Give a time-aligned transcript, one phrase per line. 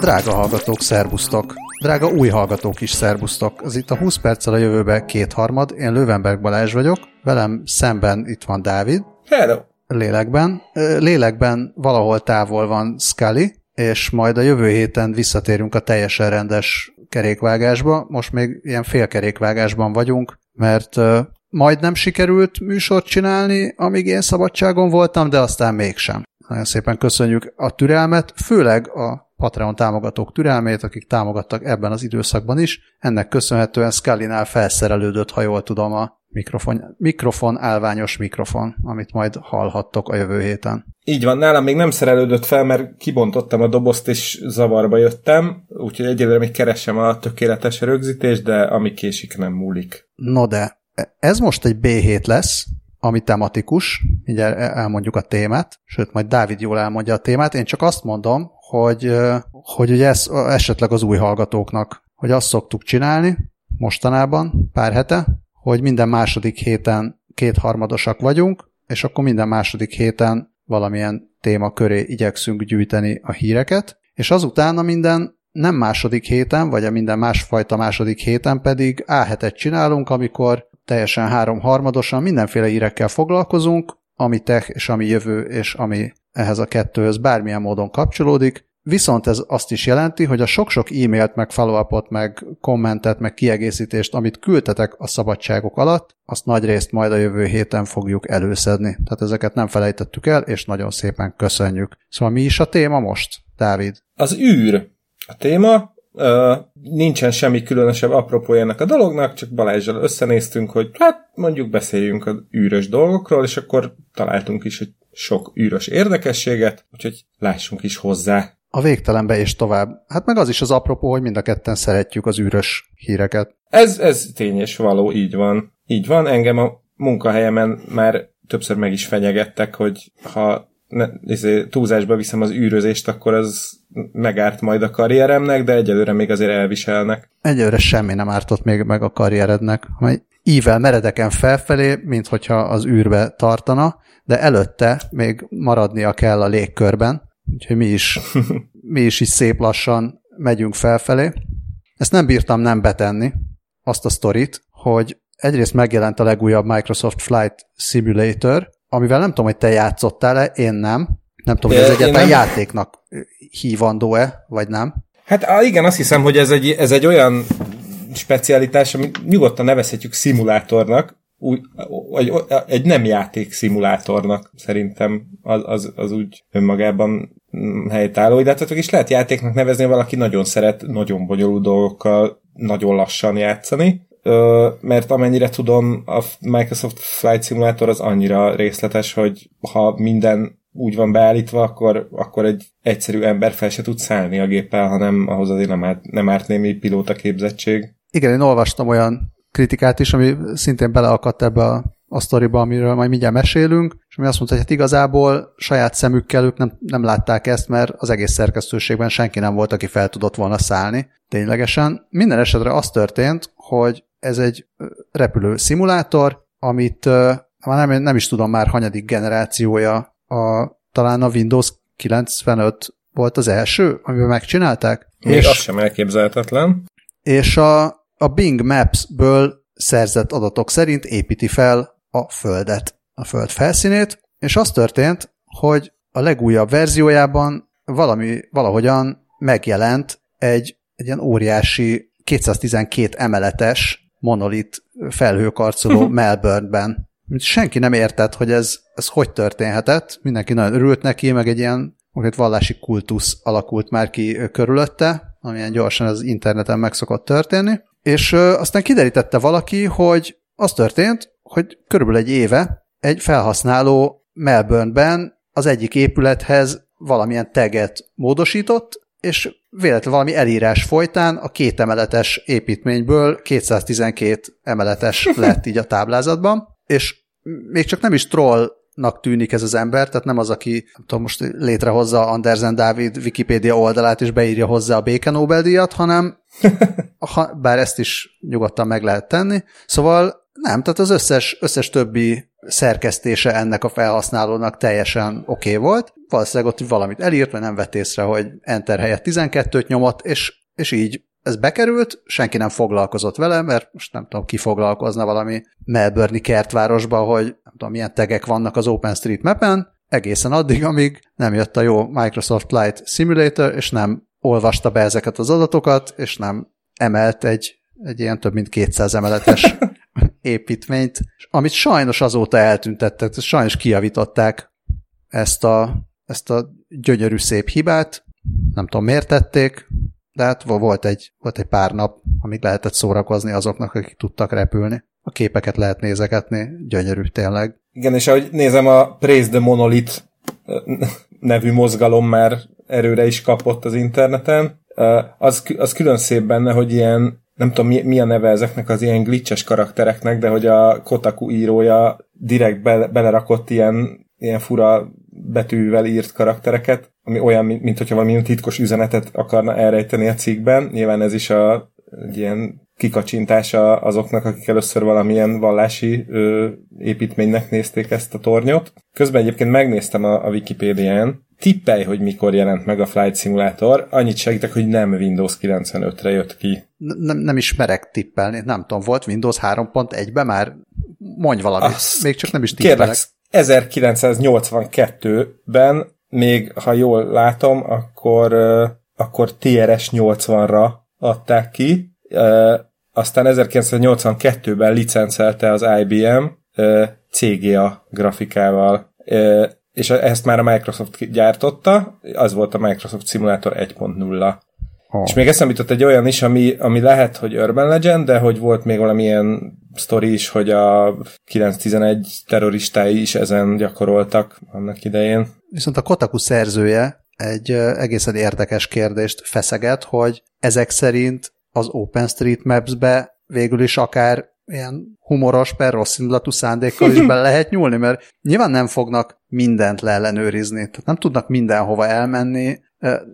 [0.00, 1.54] Drága hallgatók, szerbusztok!
[1.82, 3.60] Drága új hallgatók is, szerbusztok!
[3.64, 8.44] Ez itt a 20 perccel a jövőbe kétharmad, én Lővenberg Balázs vagyok, velem szemben itt
[8.44, 9.02] van Dávid.
[9.28, 9.56] Hello!
[9.86, 10.62] Lélekben.
[10.98, 18.06] Lélekben valahol távol van Scully, és majd a jövő héten visszatérünk a teljesen rendes kerékvágásba.
[18.08, 20.96] Most még ilyen félkerékvágásban vagyunk, mert
[21.48, 26.22] majdnem sikerült műsort csinálni, amíg én szabadságon voltam, de aztán mégsem.
[26.50, 32.58] Nagyon szépen köszönjük a türelmet, főleg a Patreon támogatók türelmét, akik támogattak ebben az időszakban
[32.58, 32.80] is.
[32.98, 40.08] Ennek köszönhetően Scully-nál felszerelődött, ha jól tudom, a mikrofon, mikrofon, állványos mikrofon, amit majd hallhattok
[40.08, 40.84] a jövő héten.
[41.04, 46.06] Így van, nálam még nem szerelődött fel, mert kibontottam a dobozt, és zavarba jöttem, úgyhogy
[46.06, 50.08] egyelőre még keresem a tökéletes rögzítést, de ami késik, nem múlik.
[50.14, 50.80] No de,
[51.18, 52.66] ez most egy B7 lesz,
[53.00, 57.82] ami tematikus, így elmondjuk a témát, sőt, majd Dávid jól elmondja a témát, én csak
[57.82, 59.16] azt mondom, hogy,
[59.50, 63.36] hogy ugye ez esetleg az új hallgatóknak, hogy azt szoktuk csinálni
[63.76, 71.30] mostanában, pár hete, hogy minden második héten kétharmadosak vagyunk, és akkor minden második héten valamilyen
[71.40, 77.18] téma köré igyekszünk gyűjteni a híreket, és azután minden nem második héten, vagy a minden
[77.18, 84.88] másfajta második héten pedig A7-et csinálunk, amikor teljesen háromharmadosan mindenféle hírekkel foglalkozunk, ami tech és
[84.88, 90.24] ami jövő és ami ehhez a kettőhöz bármilyen módon kapcsolódik, Viszont ez azt is jelenti,
[90.24, 96.16] hogy a sok-sok e-mailt, meg follow meg kommentet, meg kiegészítést, amit küldtetek a szabadságok alatt,
[96.24, 98.96] azt nagy részt majd a jövő héten fogjuk előszedni.
[99.04, 101.96] Tehát ezeket nem felejtettük el, és nagyon szépen köszönjük.
[102.08, 103.96] Szóval mi is a téma most, Dávid?
[104.14, 104.88] Az űr.
[105.26, 111.30] A téma, Uh, nincsen semmi különösebb apropó ennek a dolognak, csak Balázsjal összenéztünk, hogy hát
[111.34, 117.82] mondjuk beszéljünk az űrös dolgokról, és akkor találtunk is egy sok űrös érdekességet, úgyhogy lássunk
[117.82, 120.04] is hozzá a végtelenbe és tovább.
[120.08, 123.56] Hát meg az is az apropó, hogy mind a ketten szeretjük az űrös híreket.
[123.68, 125.72] Ez, ez tény és való, így van.
[125.86, 132.16] Így van, engem a munkahelyemen már többször meg is fenyegettek, hogy ha ne, izé, túlzásba
[132.16, 133.78] viszem az űrözést, akkor az
[134.12, 137.30] megárt majd a karrieremnek, de egyelőre még azért elviselnek.
[137.40, 142.86] Egyelőre semmi nem ártott még meg a karrierednek, amely ível meredeken felfelé, mint hogyha az
[142.86, 148.18] űrbe tartana, de előtte még maradnia kell a légkörben, Úgyhogy mi is,
[148.94, 151.32] mi is is szép lassan megyünk felfelé.
[151.96, 153.32] Ezt nem bírtam nem betenni,
[153.82, 159.56] azt a sztorit, hogy egyrészt megjelent a legújabb Microsoft Flight Simulator, amivel nem tudom, hogy
[159.56, 161.08] te játszottál-e, én nem.
[161.44, 162.98] Nem tudom, hogy ez egyáltalán játéknak
[163.50, 164.94] hívandó-e, vagy nem.
[165.24, 167.44] Hát igen, azt hiszem, hogy ez egy, ez egy olyan
[168.14, 171.60] specialitás, amit nyugodtan nevezhetjük szimulátornak, úgy,
[172.12, 172.32] egy,
[172.66, 177.42] egy nem játék szimulátornak szerintem az, az, az úgy önmagában
[177.90, 183.36] helytálló, de hát is lehet játéknak nevezni, valaki nagyon szeret nagyon bonyolult dolgokkal nagyon lassan
[183.36, 184.08] játszani,
[184.80, 191.12] mert amennyire tudom, a Microsoft Flight Simulator az annyira részletes, hogy ha minden úgy van
[191.12, 195.68] beállítva, akkor, akkor egy egyszerű ember fel se tud szállni a géppel, hanem ahhoz azért
[195.68, 197.94] nem árt, nem árt némi pilóta képzettség.
[198.10, 203.08] Igen, én olvastam olyan kritikát is, ami szintén beleakadt ebbe a, a sztoriba, amiről majd
[203.10, 207.46] mindjárt mesélünk, és ami azt mondta, hogy hát igazából saját szemükkel ők nem, nem látták
[207.46, 212.06] ezt, mert az egész szerkesztőségben senki nem volt, aki fel tudott volna szállni ténylegesen.
[212.08, 214.66] Minden esetre az történt, hogy ez egy
[215.12, 217.04] repülő szimulátor, amit
[217.66, 223.48] már nem, nem is tudom már hanyadik generációja, a, talán a Windows 95 volt az
[223.48, 225.06] első, amiben megcsinálták.
[225.18, 226.84] Még és, az sem elképzelhetetlen.
[227.22, 227.84] És a,
[228.16, 234.70] a Bing Maps-ből szerzett adatok szerint építi fel a Földet, a Föld felszínét, és az
[234.70, 244.82] történt, hogy a legújabb verziójában valami, valahogyan megjelent egy, egy ilyen óriási 212 emeletes monolit
[245.08, 247.08] felhőkarcoló Melbourneben.
[247.36, 251.98] Senki nem értett, hogy ez, ez hogy történhetett, mindenki nagyon örült neki, meg egy ilyen
[252.12, 258.32] egy vallási kultusz alakult már ki körülötte, amilyen gyorsan az interneten meg szokott történni, és
[258.32, 265.94] aztán kiderítette valaki, hogy az történt, hogy körülbelül egy éve egy felhasználó Melbourneben az egyik
[265.94, 275.28] épülethez valamilyen teget módosított, és véletlenül valami elírás folytán a két emeletes építményből 212 emeletes
[275.36, 277.16] lett így a táblázatban, és
[277.70, 281.06] még csak nem is troll nak tűnik ez az ember, tehát nem az, aki nem
[281.06, 286.38] tudom, most létrehozza Andersen Dávid Wikipédia oldalát és beírja hozzá a Béke Nobel-díjat, hanem
[287.34, 289.62] ha, bár ezt is nyugodtan meg lehet tenni.
[289.86, 296.14] Szóval Nem, tehát az összes, összes többi szerkesztése ennek a felhasználónak teljesen oké okay volt.
[296.28, 300.92] Valószínűleg ott valamit elírt, vagy nem vett észre, hogy Enter helyett 12-t nyomott, és, és
[300.92, 306.38] így ez bekerült, senki nem foglalkozott vele, mert most nem tudom, ki foglalkozna valami melbourne
[306.38, 311.80] kertvárosba, hogy nem tudom, milyen tegek vannak az OpenStreetMap-en, egészen addig, amíg nem jött a
[311.80, 317.74] jó Microsoft Flight Simulator, és nem olvasta be ezeket az adatokat, és nem emelt egy,
[318.02, 319.74] egy ilyen több mint 200 emeletes
[320.40, 321.20] építményt,
[321.50, 324.70] amit sajnos azóta eltüntettek, sajnos kiavították
[325.28, 328.24] ezt a, ezt a gyönyörű szép hibát,
[328.74, 329.86] nem tudom miért tették,
[330.32, 335.02] de hát volt egy, volt egy pár nap, amíg lehetett szórakozni azoknak, akik tudtak repülni.
[335.22, 337.80] A képeket lehet nézegetni, gyönyörű tényleg.
[337.92, 340.12] Igen, és ahogy nézem, a Praise the Monolith
[341.40, 344.80] nevű mozgalom már erőre is kapott az interneten.
[345.38, 349.02] Az, az külön szép benne, hogy ilyen, nem tudom mi, mi a neve ezeknek az
[349.02, 356.06] ilyen glitches karaktereknek, de hogy a Kotaku írója direkt be, belerakott ilyen, ilyen fura betűvel
[356.06, 360.88] írt karaktereket, ami olyan, mint, mint hogyha valami titkos üzenetet akarna elrejteni a cikkben.
[360.92, 361.92] Nyilván ez is a
[362.28, 366.68] egy ilyen kikacsintása azoknak, akik először valamilyen vallási ö,
[366.98, 368.92] építménynek nézték ezt a tornyot.
[369.12, 374.36] Közben egyébként megnéztem a, a Wikipédián, tippelj, hogy mikor jelent meg a Flight Simulator, annyit
[374.36, 376.82] segítek, hogy nem Windows 95-re jött ki.
[376.96, 380.72] Nem, nem ismerek tippelni, nem tudom, volt Windows 3.1-ben már?
[381.18, 382.98] Mondj valamit, Azt még csak nem is tippelek.
[382.98, 383.16] Kérlek,
[383.50, 388.52] 1982-ben még, ha jól látom, akkor,
[389.16, 392.16] akkor TRS 80-ra adták ki,
[393.12, 396.44] aztán 1982-ben licencelte az IBM
[397.30, 399.14] CGA grafikával,
[399.92, 404.54] és ezt már a Microsoft gyártotta, az volt a Microsoft Simulator 1.0.
[405.12, 405.22] Oh.
[405.26, 408.58] És még eszembe jutott egy olyan is, ami, ami lehet, hogy Urban Legend, de hogy
[408.58, 415.46] volt még valamilyen sztori is, hogy a 911 terroristái is ezen gyakoroltak annak idején.
[415.70, 423.82] Viszont a Kotaku szerzője egy egészen érdekes kérdést feszeget, hogy ezek szerint az OpenStreetMaps-be végül
[423.82, 428.86] is akár ilyen humoros, per rossz indulatú szándékkal is bele lehet nyúlni, mert nyilván nem
[428.86, 432.80] fognak mindent leellenőrizni, tehát nem tudnak mindenhova elmenni,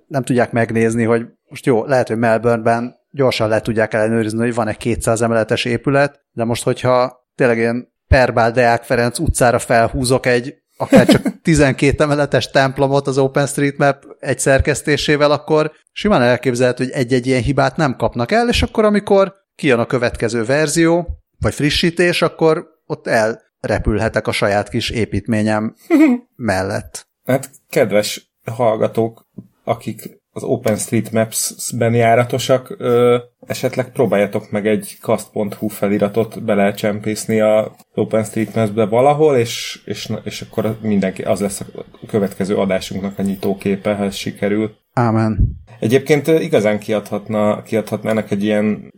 [0.06, 4.68] nem tudják megnézni, hogy most jó, lehet, hogy Melbourneben gyorsan le tudják ellenőrizni, hogy van
[4.68, 10.54] egy 200 emeletes épület, de most, hogyha tényleg ilyen Perbál Deák Ferenc utcára felhúzok egy
[10.76, 17.42] akár csak 12 emeletes templomot az OpenStreetMap egy szerkesztésével, akkor simán elképzelhető, hogy egy-egy ilyen
[17.42, 21.08] hibát nem kapnak el, és akkor amikor kijön a következő verzió,
[21.46, 25.74] vagy frissítés, akkor ott elrepülhetek a saját kis építményem
[26.50, 27.08] mellett.
[27.24, 29.26] Hát kedves hallgatók,
[29.64, 39.36] akik az OpenStreetMaps-ben járatosak, ö, esetleg próbáljatok meg egy cast.hu feliratot belecsempészni a OpenStreetMaps-be valahol,
[39.36, 44.76] és, és, és akkor mindenki, az lesz a következő adásunknak a nyitóképe, ha ez sikerül.
[44.92, 45.38] Ámen.
[45.80, 48.92] Egyébként igazán kiadhatna, kiadhatnának egy ilyen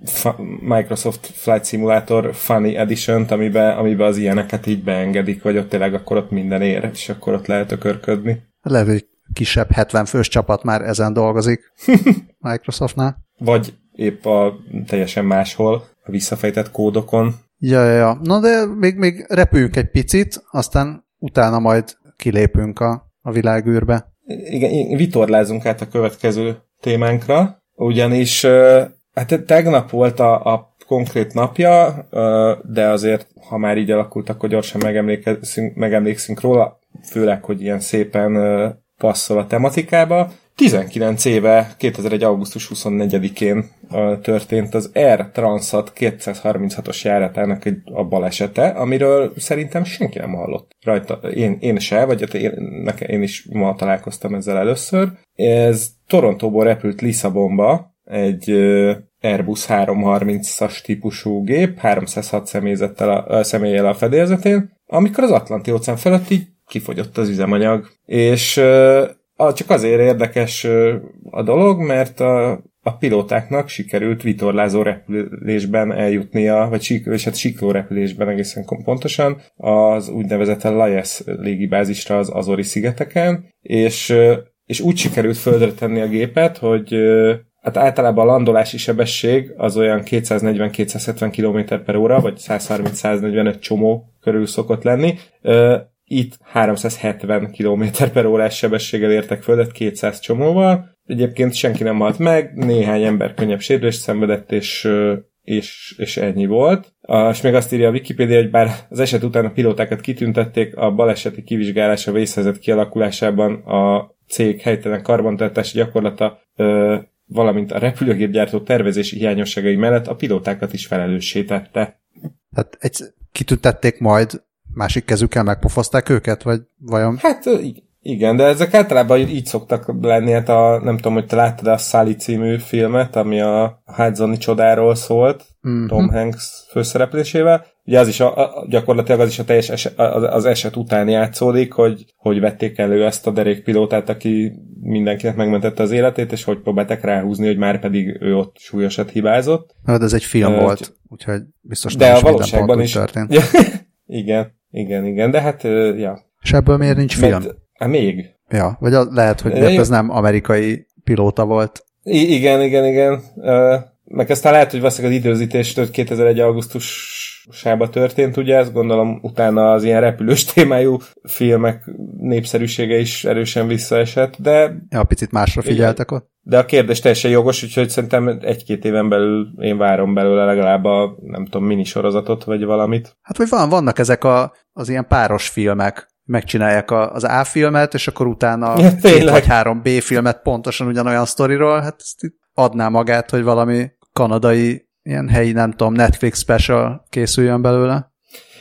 [0.60, 6.16] Microsoft Flight Simulator Funny Edition-t, amiben, amiben az ilyeneket így beengedik, vagy ott tényleg akkor
[6.16, 8.42] ott minden ér, és akkor ott lehet ökörködni.
[8.60, 11.72] Hogy kisebb 70 fős csapat már ezen dolgozik
[12.38, 13.18] Microsoftnál.
[13.38, 17.34] Vagy épp a teljesen máshol, a visszafejtett kódokon.
[17.58, 18.18] Ja, ja, ja.
[18.22, 24.12] Na de még, még repüljünk egy picit, aztán utána majd kilépünk a, a világűrbe.
[24.26, 28.46] Igen, vitorlázunk át a következő témánkra, ugyanis
[29.14, 32.06] hát tegnap volt a, a konkrét napja,
[32.64, 36.78] de azért, ha már így alakult, akkor gyorsan megemlékszünk, megemlékszünk róla,
[37.10, 38.36] főleg, hogy ilyen szépen
[38.96, 40.30] passzol a tematikába.
[40.58, 42.22] 19 éve, 2001.
[42.22, 43.64] augusztus 24-én
[44.22, 51.14] történt az Air Transat 236-os járatának egy a balesete, amiről szerintem senki nem hallott rajta.
[51.14, 52.52] Én, én se, vagy hát én,
[52.84, 55.08] nekem, én is ma találkoztam ezzel először.
[55.34, 58.50] Ez Torontóból repült Lisszabonba, egy
[59.20, 65.96] Airbus 330-as típusú gép, 306 személyzettel a, a személlyel a fedélzetén, amikor az Atlanti óceán
[65.96, 67.88] felett így kifogyott az üzemanyag.
[68.04, 68.60] És
[69.54, 70.66] csak azért érdekes
[71.30, 77.70] a dolog, mert a, a pilótáknak sikerült vitorlázó repülésben eljutnia, vagy sík, és hát sikló
[77.70, 84.14] repülésben egészen pontosan, az úgynevezett Lajes légibázisra az Azori szigeteken, és,
[84.64, 86.94] és úgy sikerült földre tenni a gépet, hogy
[87.60, 94.46] hát általában a landolási sebesség az olyan 240-270 km per óra, vagy 130-145 csomó körül
[94.46, 95.14] szokott lenni
[96.08, 100.96] itt 370 km per órás sebességgel értek földet 200 csomóval.
[101.06, 104.88] Egyébként senki nem halt meg, néhány ember könnyebb sérülést szenvedett, és,
[105.42, 106.94] és, és ennyi volt.
[107.00, 110.76] A, és még azt írja a Wikipedia, hogy bár az eset után a pilótákat kitüntették,
[110.76, 116.40] a baleseti kivizsgálása vészhelyzet kialakulásában a cég helytelen karbantartási gyakorlata,
[117.26, 122.00] valamint a repülőgépgyártó tervezési hiányosságai mellett a pilótákat is felelőssé tette.
[122.54, 122.96] Tehát egy,
[123.32, 124.42] kitüntették majd,
[124.74, 127.16] másik kezükkel megpofozták őket, vagy vajon?
[127.16, 127.44] Hát
[128.02, 131.76] igen, de ezek általában így szoktak lenni, hát a, nem tudom, hogy te láttad a
[131.76, 135.86] Sally című filmet, ami a Hádzani csodáról szólt, mm-hmm.
[135.86, 137.66] Tom Hanks főszereplésével.
[137.84, 141.08] Ugye az is a, a, gyakorlatilag az is a teljes eset, az, az eset után
[141.08, 146.60] játszódik, hogy, hogy vették elő ezt a derékpilótát, aki mindenkinek megmentette az életét, és hogy
[146.60, 149.74] próbálták ráhúzni, hogy már pedig ő ott súlyosat hibázott.
[149.84, 153.34] De ez egy film uh, volt, úgyhogy biztos de nem a is valóságban is történt.
[154.06, 155.62] igen, igen, igen, de hát,
[155.98, 156.26] ja.
[156.42, 157.30] És ebből miért nincs film?
[157.30, 158.34] Mert, Hát még.
[158.50, 161.84] Ja, vagy az, lehet, hogy ez nem amerikai pilóta volt.
[162.02, 163.22] I- igen, igen, igen.
[164.04, 166.40] Meg aztán lehet, hogy valószínűleg az időzítés 2001.
[167.48, 174.36] augusztusába történt, ugye, ezt gondolom utána az ilyen repülős témájú filmek népszerűsége is erősen visszaesett,
[174.38, 174.74] de...
[174.88, 176.30] Ja, picit másra figyeltek ott.
[176.40, 181.16] De a kérdés teljesen jogos, úgyhogy szerintem egy-két éven belül én várom belőle legalább a,
[181.22, 183.16] nem tudom, minisorozatot, vagy valamit.
[183.22, 187.94] Hát, vagy van, vannak ezek a, az ilyen páros filmek, megcsinálják a, az A filmet,
[187.94, 192.88] és akkor utána ja, két vagy három B filmet pontosan ugyanolyan sztoriról, hát ezt adná
[192.88, 198.12] magát, hogy valami kanadai ilyen helyi, nem tudom, Netflix special készüljön belőle.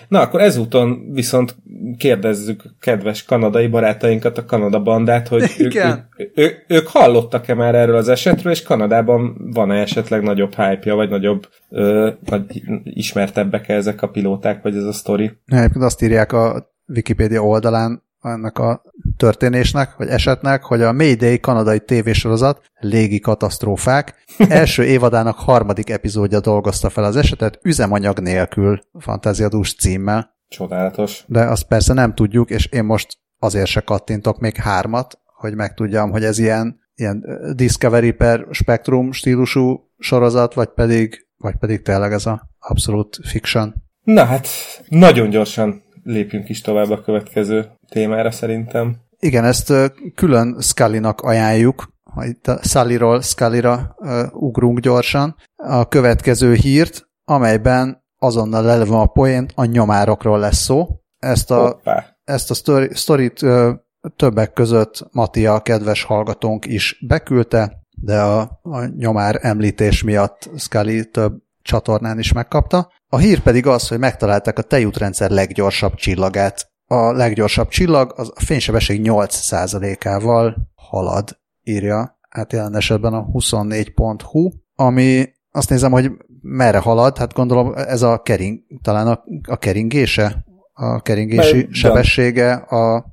[0.08, 1.56] Na, akkor ezúton viszont
[1.98, 7.96] kérdezzük kedves kanadai barátainkat, a Kanada bandát, hogy ők, ők, ők, ők hallottak-e már erről
[7.96, 14.02] az esetről, és Kanadában van-e esetleg nagyobb hype vagy nagyobb, ö, vagy ismertebbek -e ezek
[14.02, 15.32] a pilóták, vagy ez a sztori?
[15.46, 18.82] Egyébként azt írják a Wikipedia oldalán ennek a
[19.18, 26.90] történésnek, vagy esetnek, hogy a Mayday kanadai tévésorozat légi katasztrófák első évadának harmadik epizódja dolgozta
[26.90, 30.36] fel az esetet üzemanyag nélkül fantáziadús címmel.
[30.48, 31.24] Csodálatos.
[31.28, 36.12] De azt persze nem tudjuk, és én most azért se kattintok még hármat, hogy megtudjam,
[36.12, 42.26] hogy ez ilyen, ilyen Discovery per Spectrum stílusú sorozat, vagy pedig, vagy pedig tényleg ez
[42.26, 43.74] a abszolút fiction.
[44.04, 44.48] Na hát,
[44.88, 48.96] nagyon gyorsan lépjünk is tovább a következő témára szerintem.
[49.20, 49.74] Igen, ezt
[50.16, 53.96] külön Scully-nak ajánljuk, ha itt a Sully-ról Scully-ra
[54.32, 60.88] ugrunk gyorsan, a következő hírt, amelyben azonnal lelve a poént, a nyomárokról lesz szó.
[61.18, 62.18] Ezt a, Hoppá.
[62.24, 63.46] ezt a story, sztorit
[64.16, 71.34] többek között Matia, kedves hallgatónk is beküldte, de a, a nyomár említés miatt Scully több
[71.62, 72.92] csatornán is megkapta.
[73.10, 76.68] A hír pedig az, hogy megtalálták a tejútrendszer leggyorsabb csillagát.
[76.90, 85.30] A leggyorsabb csillag az a fénysebesség 8%-ával halad, írja hát jelen esetben a 24.hu, ami
[85.52, 91.02] azt nézem, hogy merre halad, hát gondolom ez a kering, talán a, a keringése, a
[91.02, 93.06] keringési Mert, sebessége a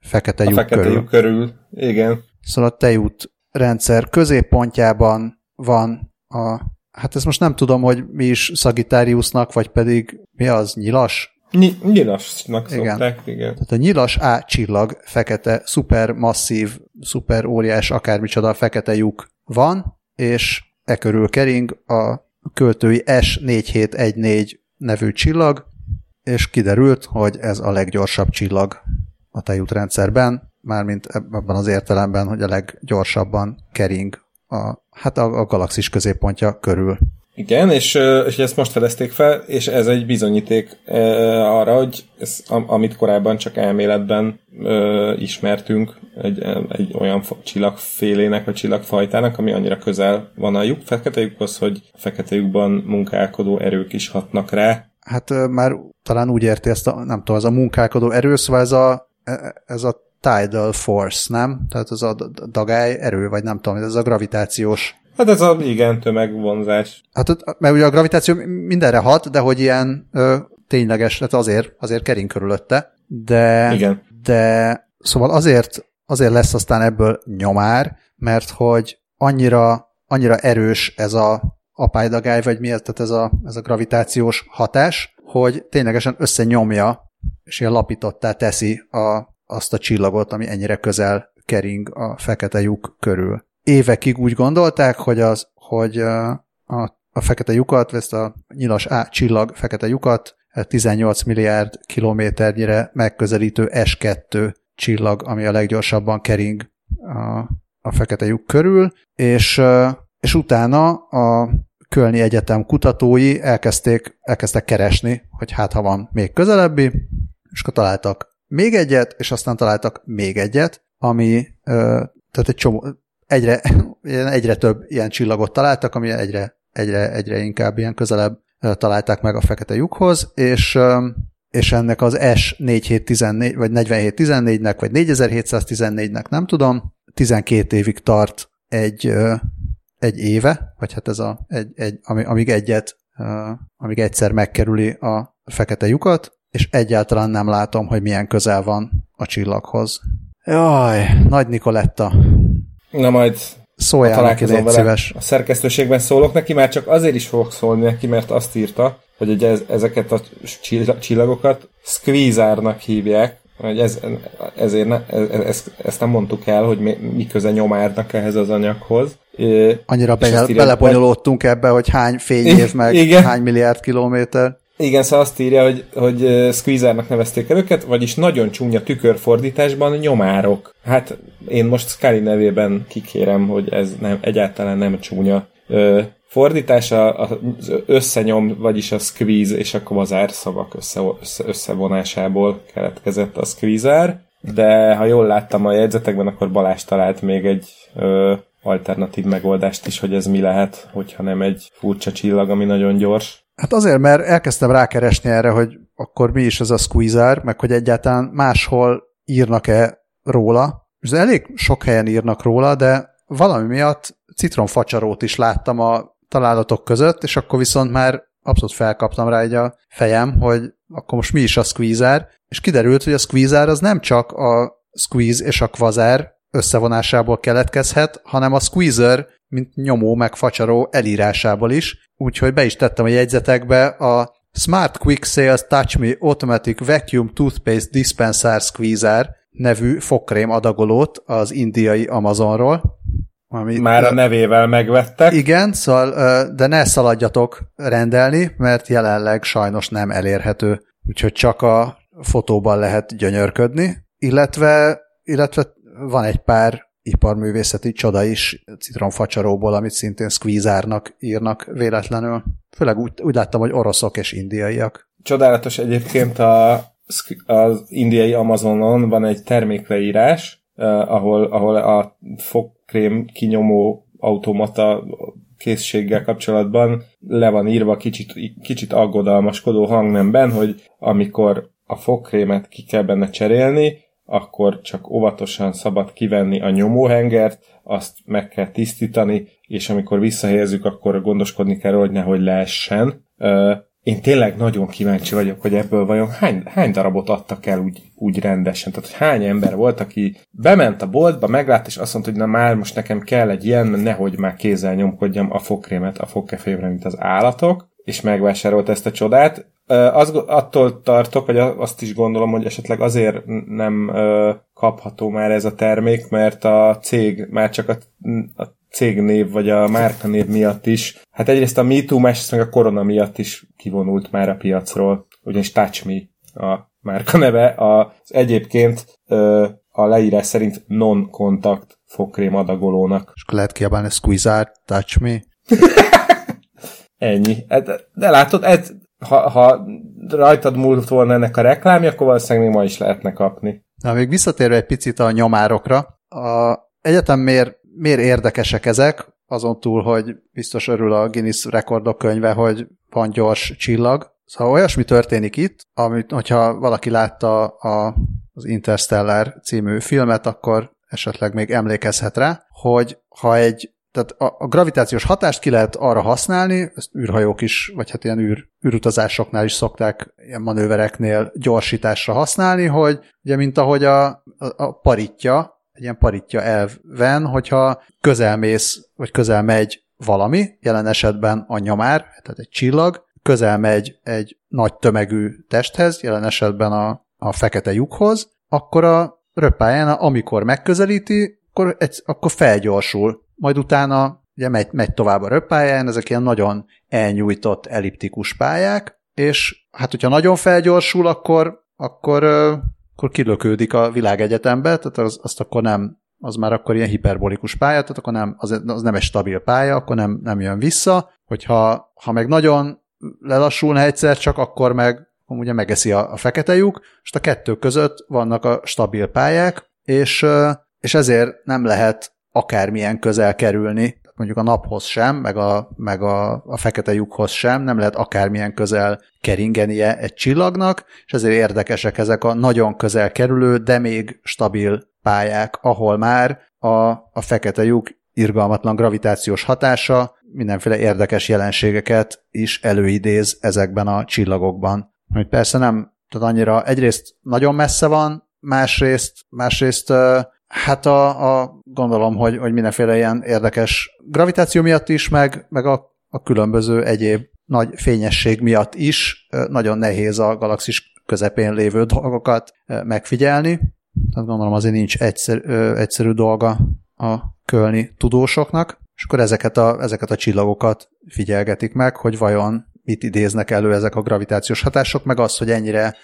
[0.00, 1.04] fekete lyuk fekete körül.
[1.04, 1.52] körül.
[1.70, 2.24] Igen.
[2.40, 8.52] Szóval a tejút rendszer középpontjában van a hát ezt most nem tudom, hogy mi is
[8.54, 11.39] Sagittariusnak, vagy pedig mi az, nyilas?
[11.50, 12.86] Ny- nyilasnak igen.
[12.86, 13.52] szokták, igen.
[13.54, 20.64] Tehát a nyilas A csillag, fekete, szuper masszív, szuper óriás, akármicsoda fekete lyuk van, és
[20.84, 25.66] e körül kering a költői S4714 nevű csillag,
[26.22, 28.76] és kiderült, hogy ez a leggyorsabb csillag
[29.30, 35.88] a tejútrendszerben, mármint ebben az értelemben, hogy a leggyorsabban kering a, hát a, a galaxis
[35.88, 36.98] középpontja körül.
[37.40, 37.94] Igen, és,
[38.26, 41.00] és ezt most fedezték fel, és ez egy bizonyíték e,
[41.50, 49.38] arra, hogy ez, amit korábban csak elméletben e, ismertünk, egy, egy olyan csillagfélének, vagy csillagfajtának,
[49.38, 52.40] ami annyira közel van a lyuk, fekete hogy a fekete
[52.84, 54.84] munkálkodó erők is hatnak rá.
[55.00, 58.60] Hát e, már talán úgy érti ezt a, nem tudom, ez a munkálkodó erő, szóval
[58.60, 59.10] ez a,
[59.66, 61.60] ez a tidal force, nem?
[61.68, 62.14] Tehát ez a
[62.50, 67.02] dagály erő, vagy nem tudom, ez a gravitációs Hát ez a, igen, tömegvonzás.
[67.12, 68.34] Hát, mert ugye a gravitáció
[68.66, 70.36] mindenre hat, de hogy ilyen ö,
[70.66, 74.02] tényleges, tehát azért, azért kering körülötte, de, igen.
[74.22, 81.58] de szóval azért, azért lesz aztán ebből nyomár, mert hogy annyira, annyira erős ez a
[81.72, 87.02] apálydagály, vagy miért, tehát ez a, ez a gravitációs hatás, hogy ténylegesen összenyomja,
[87.42, 92.96] és ilyen lapítottá teszi a, azt a csillagot, ami ennyire közel kering a fekete lyuk
[93.00, 93.48] körül.
[93.62, 96.30] Évekig úgy gondolták, hogy, az, hogy a,
[97.10, 100.36] a fekete lyukat, ezt a nyilas A csillag fekete lyukat
[100.68, 106.70] 18 milliárd kilométernyire megközelítő S2 csillag, ami a leggyorsabban kering
[107.02, 107.38] a,
[107.80, 109.62] a fekete lyuk körül, és,
[110.20, 111.50] és utána a
[111.88, 116.90] Kölni Egyetem kutatói elkezdték, elkezdtek keresni, hogy hát ha van még közelebbi,
[117.50, 121.46] és akkor találtak még egyet, és aztán találtak még egyet, ami
[122.30, 122.84] tehát egy csomó,
[123.30, 123.60] egyre,
[124.30, 129.40] egyre több ilyen csillagot találtak, ami egyre, egyre, egyre inkább ilyen közelebb találták meg a
[129.40, 130.78] fekete lyukhoz, és,
[131.50, 139.12] és ennek az S4714, vagy 4714-nek, vagy 4714-nek, nem tudom, 12 évig tart egy,
[139.98, 142.96] egy éve, vagy hát ez a, egy, egy, amíg egyet,
[143.76, 149.26] amíg egyszer megkerüli a fekete lyukat, és egyáltalán nem látom, hogy milyen közel van a
[149.26, 150.00] csillaghoz.
[150.44, 152.12] Jaj, Nagy Nikoletta.
[152.90, 153.38] Na majd
[153.76, 155.12] Szóljál neki, légy szíves.
[155.16, 159.28] A szerkesztőségben szólok neki, már csak azért is fogok szólni neki, mert azt írta, hogy
[159.28, 160.20] ugye ez, ezeket a
[161.00, 163.98] csillagokat squeezárnak hívják, hogy ez,
[164.56, 168.50] ezért ne, ez, ezt, ezt nem mondtuk el, hogy mi, mi köze nyomárnak ehhez az
[168.50, 169.10] anyaghoz.
[169.86, 173.22] Annyira be, belebonyolódtunk ebbe, hogy hány fényév, meg igen.
[173.22, 174.56] hány milliárd kilométer.
[174.80, 180.74] Igen, szóval azt írja, hogy, hogy Squeezernek nevezték el őket, vagyis nagyon csúnya tükörfordításban nyomárok.
[180.84, 181.18] Hát
[181.48, 188.56] én most Scully nevében kikérem, hogy ez nem, egyáltalán nem csúnya ö, fordítása, az összenyom,
[188.58, 194.20] vagyis a squeeze és a kvazár szavak össze, össze, összevonásából keletkezett a squeezer,
[194.54, 199.98] de ha jól láttam a jegyzetekben, akkor Balázs talált még egy ö, alternatív megoldást is,
[199.98, 203.39] hogy ez mi lehet, hogyha nem egy furcsa csillag, ami nagyon gyors.
[203.60, 207.72] Hát azért, mert elkezdtem rákeresni erre, hogy akkor mi is ez a squeezer, meg hogy
[207.72, 210.88] egyáltalán máshol írnak-e róla.
[210.98, 217.22] És elég sok helyen írnak róla, de valami miatt citromfacsarót is láttam a találatok között,
[217.22, 220.62] és akkor viszont már abszolút felkaptam rá egy a fejem, hogy
[220.92, 224.72] akkor most mi is a squeezer, és kiderült, hogy a squeezer az nem csak a
[224.92, 232.09] squeeze és a kvazár összevonásából keletkezhet, hanem a squeezer, mint nyomó meg facsaró elírásából is,
[232.20, 237.90] úgyhogy be is tettem a jegyzetekbe a Smart Quick Sales Touch Me Automatic Vacuum Toothpaste
[237.90, 242.98] Dispenser Squeezer nevű fogkrém adagolót az indiai Amazonról.
[243.48, 245.32] Ami, Már a nevével megvettek.
[245.32, 252.78] Igen, szóval, de ne szaladjatok rendelni, mert jelenleg sajnos nem elérhető, úgyhogy csak a fotóban
[252.78, 255.62] lehet gyönyörködni, illetve, illetve
[256.00, 262.42] van egy pár iparművészeti csoda is citromfacsaróból, amit szintén squeezárnak írnak véletlenül.
[262.76, 265.10] Főleg úgy, úgy láttam, hogy oroszok és indiaiak.
[265.22, 266.72] Csodálatos egyébként a,
[267.46, 275.04] az indiai Amazonon van egy termékleírás, eh, ahol, ahol a fogkrém kinyomó automata
[275.60, 278.32] készséggel kapcsolatban le van írva kicsit,
[278.62, 283.98] kicsit aggodalmaskodó hangnemben, hogy amikor a fogkrémet ki kell benne cserélni,
[284.32, 291.22] akkor csak óvatosan szabad kivenni a nyomóhengert, azt meg kell tisztítani, és amikor visszahelyezzük, akkor
[291.22, 293.26] gondoskodni kell, hogy nehogy leessen.
[294.02, 298.38] Én tényleg nagyon kíváncsi vagyok, hogy ebből vajon hány, hány darabot adtak el úgy, úgy
[298.38, 298.92] rendesen.
[298.92, 302.46] Tehát, hogy hány ember volt, aki bement a boltba, meglát, és azt mondta, hogy na
[302.46, 307.04] már most nekem kell egy ilyen, nehogy már kézzel nyomkodjam a fogkrémet a fogkefévre, mint
[307.04, 309.66] az állatok, és megvásárolt ezt a csodát.
[309.90, 314.10] Az, attól tartok, vagy azt is gondolom, hogy esetleg azért nem
[314.74, 317.96] kapható már ez a termék, mert a cég már csak a,
[318.62, 323.02] a cégnév vagy a márkanév miatt is, hát egyrészt a MeToo, másrészt meg a korona
[323.02, 326.20] miatt is kivonult már a piacról, ugyanis Touch Me
[326.66, 329.20] a márka neve, az egyébként
[329.88, 333.32] a leírás szerint non-kontakt fogkrém adagolónak.
[333.34, 335.42] És lehet kiabálni Squeeze Touch Me?
[337.18, 337.56] Ennyi.
[337.68, 339.86] Hát, de látod, ez, ha, ha
[340.28, 343.84] rajtad múlt volna ennek a reklámja, akkor valószínűleg még ma is lehetne kapni.
[344.02, 350.02] Na, még visszatérve egy picit a nyomárokra, a egyetem miért, miért érdekesek ezek, azon túl,
[350.02, 354.38] hogy biztos örül a Guinness rekordok könyve, hogy van gyors csillag.
[354.44, 358.14] Szóval olyasmi történik itt, amit, hogyha valaki látta a,
[358.52, 364.66] az Interstellar című filmet, akkor esetleg még emlékezhet rá, hogy ha egy tehát a, a
[364.66, 369.72] gravitációs hatást ki lehet arra használni, ezt űrhajók is, vagy hát ilyen űr, űrutazásoknál is
[369.72, 374.42] szokták ilyen manővereknél gyorsításra használni, hogy ugye mint ahogy a, a,
[374.76, 381.78] a paritja, egy ilyen paritja elven, hogyha közelmész, vagy közel megy valami, jelen esetben a
[381.78, 387.92] nyomár, tehát egy csillag, közel megy egy nagy tömegű testhez, jelen esetben a, a fekete
[387.92, 395.14] lyukhoz, akkor a röppáján, amikor megközelíti, akkor, egy, akkor felgyorsul majd utána ugye megy, megy
[395.14, 401.84] tovább a röppályán, ezek ilyen nagyon elnyújtott elliptikus pályák, és hát hogyha nagyon felgyorsul, akkor,
[401.96, 402.44] akkor,
[403.14, 408.00] akkor kilökődik a világegyetembe, tehát az, azt akkor nem, az már akkor ilyen hiperbolikus pálya,
[408.00, 411.30] tehát akkor nem, az, az nem egy stabil pálya, akkor nem, nem jön vissza.
[411.44, 413.00] hogyha ha meg nagyon
[413.40, 418.24] lelassulna egyszer, csak akkor meg ugye megeszi a, a fekete lyuk, és a kettő között
[418.28, 420.46] vannak a stabil pályák, és,
[420.98, 426.52] és ezért nem lehet akármilyen közel kerülni, mondjuk a naphoz sem, meg a, meg a,
[426.66, 432.44] a fekete lyukhoz sem, nem lehet akármilyen közel keringenie egy csillagnak, és ezért érdekesek ezek
[432.44, 438.96] a nagyon közel kerülő, de még stabil pályák, ahol már a, a fekete lyuk irgalmatlan
[438.96, 445.14] gravitációs hatása mindenféle érdekes jelenségeket is előidéz ezekben a csillagokban.
[445.32, 450.12] Hogy persze nem, tehát annyira egyrészt nagyon messze van, másrészt, másrészt
[450.70, 456.16] hát a, a gondolom, hogy, hogy mindenféle ilyen érdekes gravitáció miatt is, meg, meg a,
[456.28, 463.76] a különböző egyéb nagy fényesség miatt is nagyon nehéz a galaxis közepén lévő dolgokat megfigyelni.
[464.32, 466.78] Tehát gondolom azért nincs egyszer, egyszerű dolga
[467.16, 473.22] a kölni tudósoknak, és akkor ezeket a, ezeket a csillagokat figyelgetik meg, hogy vajon mit
[473.22, 476.16] idéznek elő ezek a gravitációs hatások, meg az, hogy ennyire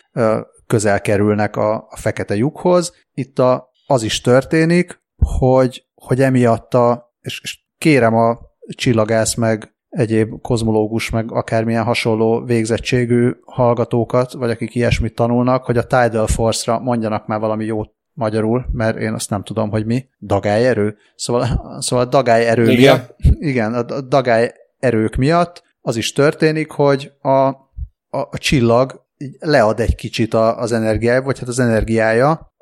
[0.67, 2.93] közel kerülnek a, a fekete lyukhoz.
[3.15, 9.75] Itt a, az is történik, hogy, hogy emiatt a, és, és kérem a csillagász meg
[9.88, 16.79] egyéb kozmológus, meg akármilyen hasonló végzettségű hallgatókat, vagy akik ilyesmit tanulnak, hogy a Tidal Force-ra
[16.79, 20.07] mondjanak már valami jót magyarul, mert én azt nem tudom, hogy mi.
[20.20, 20.96] Dagály erő?
[21.14, 22.77] Szóval, szóval a dagály erő igen.
[22.79, 27.57] miatt, igen, a dagály erők miatt az is történik, hogy a, a,
[28.11, 29.05] a csillag
[29.38, 32.53] lead egy kicsit az energiája, vagy hát az energiája,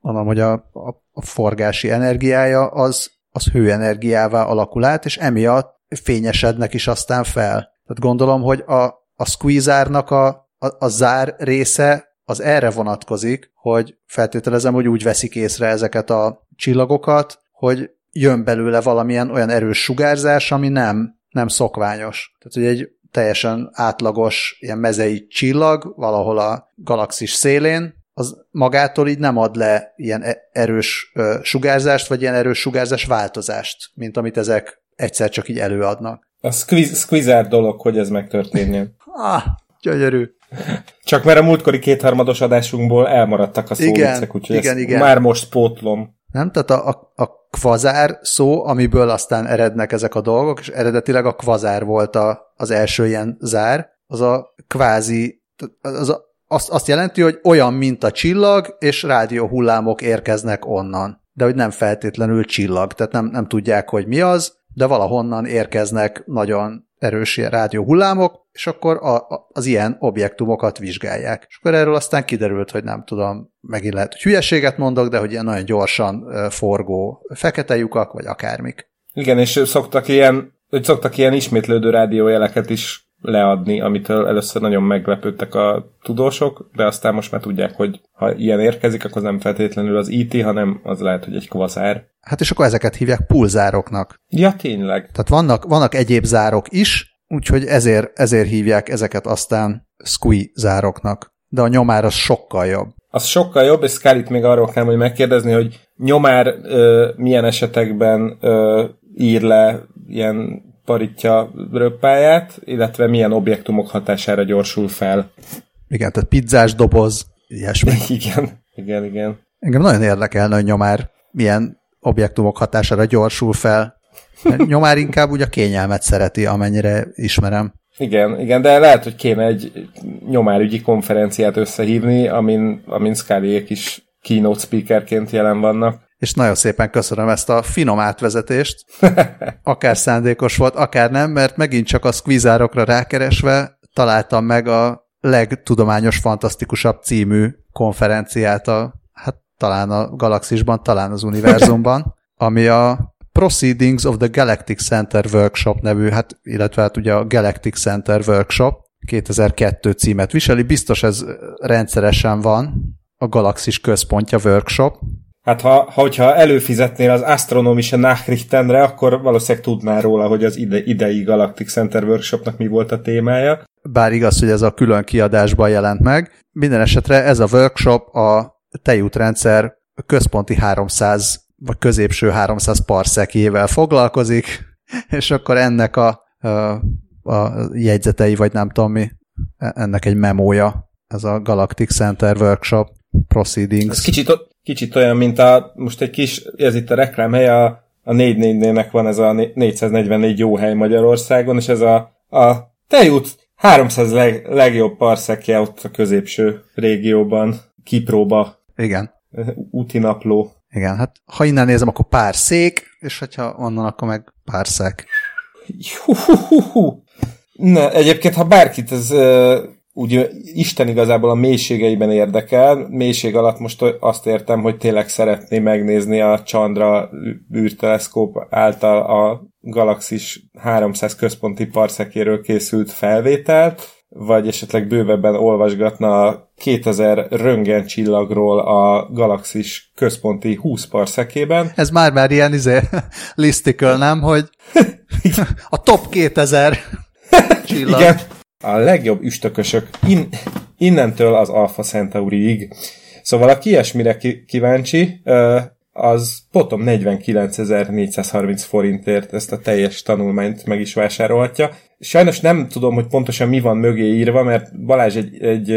[0.00, 6.74] mondom, hogy a, a, a forgási energiája az, az hőenergiává alakul át, és emiatt fényesednek
[6.74, 7.58] is aztán fel.
[7.58, 8.84] Tehát gondolom, hogy a,
[9.14, 10.26] a squeezárnak a,
[10.58, 16.46] a, a zár része az erre vonatkozik, hogy feltételezem, hogy úgy veszik észre ezeket a
[16.56, 22.36] csillagokat, hogy jön belőle valamilyen olyan erős sugárzás, ami nem, nem szokványos.
[22.38, 29.18] Tehát, hogy egy teljesen átlagos ilyen mezei csillag valahol a galaxis szélén, az magától így
[29.18, 34.82] nem ad le ilyen e- erős sugárzást, vagy ilyen erős sugárzás változást, mint amit ezek
[34.96, 36.28] egyszer csak így előadnak.
[36.40, 38.94] A squiz, squeezer dolog, hogy ez megtörténjen.
[39.12, 39.42] Ah,
[39.82, 40.26] gyönyörű.
[41.04, 44.98] Csak mert a múltkori kétharmados adásunkból elmaradtak a szóviccek, úgyhogy igen, igen.
[44.98, 46.16] már most pótlom.
[46.32, 46.50] Nem?
[46.50, 51.34] Tehát a, a, a kvazár szó, amiből aztán erednek ezek a dolgok, és eredetileg a
[51.34, 55.42] kvazár volt a, az első ilyen zár, az a kvázi,
[55.80, 61.22] az a, azt, azt jelenti, hogy olyan, mint a csillag, és rádióhullámok érkeznek onnan.
[61.32, 66.22] De hogy nem feltétlenül csillag, tehát nem, nem tudják, hogy mi az, de valahonnan érkeznek
[66.26, 71.46] nagyon erős rádióhullámok, és akkor a, a, az ilyen objektumokat vizsgálják.
[71.48, 75.30] És akkor erről aztán kiderült, hogy nem tudom, megint lehet, hogy hülyeséget mondok, de hogy
[75.30, 78.90] ilyen nagyon gyorsan forgó fekete lyukak, vagy akármik.
[79.12, 85.54] Igen, és szoktak ilyen, hogy szoktak ilyen ismétlődő rádiójeleket is leadni, amitől először nagyon meglepődtek
[85.54, 90.08] a tudósok, de aztán most már tudják, hogy ha ilyen érkezik, akkor nem feltétlenül az
[90.08, 92.04] IT, hanem az lehet, hogy egy kvazár.
[92.20, 94.14] Hát és akkor ezeket hívják pulzároknak.
[94.28, 95.10] Ja, tényleg.
[95.12, 101.28] Tehát vannak, vannak egyéb zárok is, úgyhogy ezért, ezért hívják ezeket aztán squee zároknak.
[101.48, 102.88] De a nyomár az sokkal jobb.
[103.12, 108.36] Az sokkal jobb, és Scully-t még arról kell hogy megkérdezni, hogy nyomár ö, milyen esetekben
[108.40, 108.84] ö,
[109.16, 115.30] ír le ilyen paritja röppáját, illetve milyen objektumok hatására gyorsul fel.
[115.88, 117.92] Igen, tehát pizzás doboz, ilyesmi.
[118.18, 119.38] igen, igen, igen.
[119.58, 123.94] Engem nagyon érdekelne, hogy nyomár milyen objektumok hatására gyorsul fel.
[124.56, 127.72] Nyomár inkább úgy a kényelmet szereti, amennyire ismerem.
[127.96, 129.88] Igen, igen, de lehet, hogy kéne egy
[130.28, 137.28] nyomárügyi konferenciát összehívni, amin, amin scully is keynote speakerként jelen vannak és nagyon szépen köszönöm
[137.28, 138.84] ezt a finom átvezetést.
[139.62, 146.16] Akár szándékos volt, akár nem, mert megint csak a squeezárokra rákeresve találtam meg a legtudományos,
[146.16, 154.16] fantasztikusabb című konferenciát a, hát talán a galaxisban, talán az univerzumban, ami a Proceedings of
[154.16, 160.32] the Galactic Center Workshop nevű, hát, illetve hát ugye a Galactic Center Workshop 2002 címet
[160.32, 161.24] viseli, biztos ez
[161.60, 164.98] rendszeresen van, a Galaxis központja workshop,
[165.50, 171.22] Hát ha, hogyha előfizetnél az Astronomische Nachrichtenre, akkor valószínűleg tudnál róla, hogy az ide, idei
[171.22, 173.64] Galactic Center Workshopnak mi volt a témája.
[173.82, 176.30] Bár igaz, hogy ez a külön kiadásban jelent meg.
[176.50, 179.72] Minden esetre ez a workshop a tejútrendszer
[180.06, 184.64] központi 300 vagy középső 300 parszekjével foglalkozik,
[185.18, 186.48] és akkor ennek a, a,
[187.22, 189.10] a jegyzetei, vagy nem tudom mi,
[189.58, 192.88] ennek egy memója, ez a Galactic Center Workshop
[193.28, 193.96] Proceedings.
[193.96, 198.12] Ez kicsit, kicsit olyan, mint a, most egy kis, ez itt a reklámhely, a a
[198.12, 201.94] 444-nek van ez a 444 jó hely Magyarországon, és ez a,
[202.28, 208.64] a tejút 300 leg, legjobb parszekje ott a középső régióban, kipróba.
[208.76, 209.10] Igen.
[209.70, 210.52] Úti napló.
[210.70, 215.06] Igen, hát ha innen nézem, akkor pár szék, és hogyha onnan, akkor meg pár szek.
[216.04, 217.02] Hú, hú, hú, hú.
[217.52, 219.10] Ne, egyébként, ha bárkit ez
[220.00, 226.20] úgy Isten igazából a mélységeiben érdekel, mélység alatt most azt értem, hogy tényleg szeretné megnézni
[226.20, 227.10] a Chandra
[227.54, 237.26] űrteleszkóp által a galaxis 300 központi parszekéről készült felvételt, vagy esetleg bővebben olvasgatna a 2000
[237.30, 241.72] röngen csillagról a galaxis központi 20 parszekében.
[241.74, 242.78] Ez már-már ilyen izé,
[243.34, 244.20] listicle, nem?
[244.20, 244.44] Hogy
[245.68, 246.78] a top 2000
[247.66, 248.00] csillag.
[248.00, 248.20] Igen,
[248.60, 250.28] a legjobb üstökösök in,
[250.78, 252.72] innentől az Alpha Centauriig.
[253.22, 255.20] Szóval aki ilyesmire kíváncsi,
[255.92, 261.70] az potom 49.430 forintért ezt a teljes tanulmányt meg is vásárolhatja.
[262.00, 265.70] Sajnos nem tudom, hogy pontosan mi van mögé írva, mert Balázs egy, egy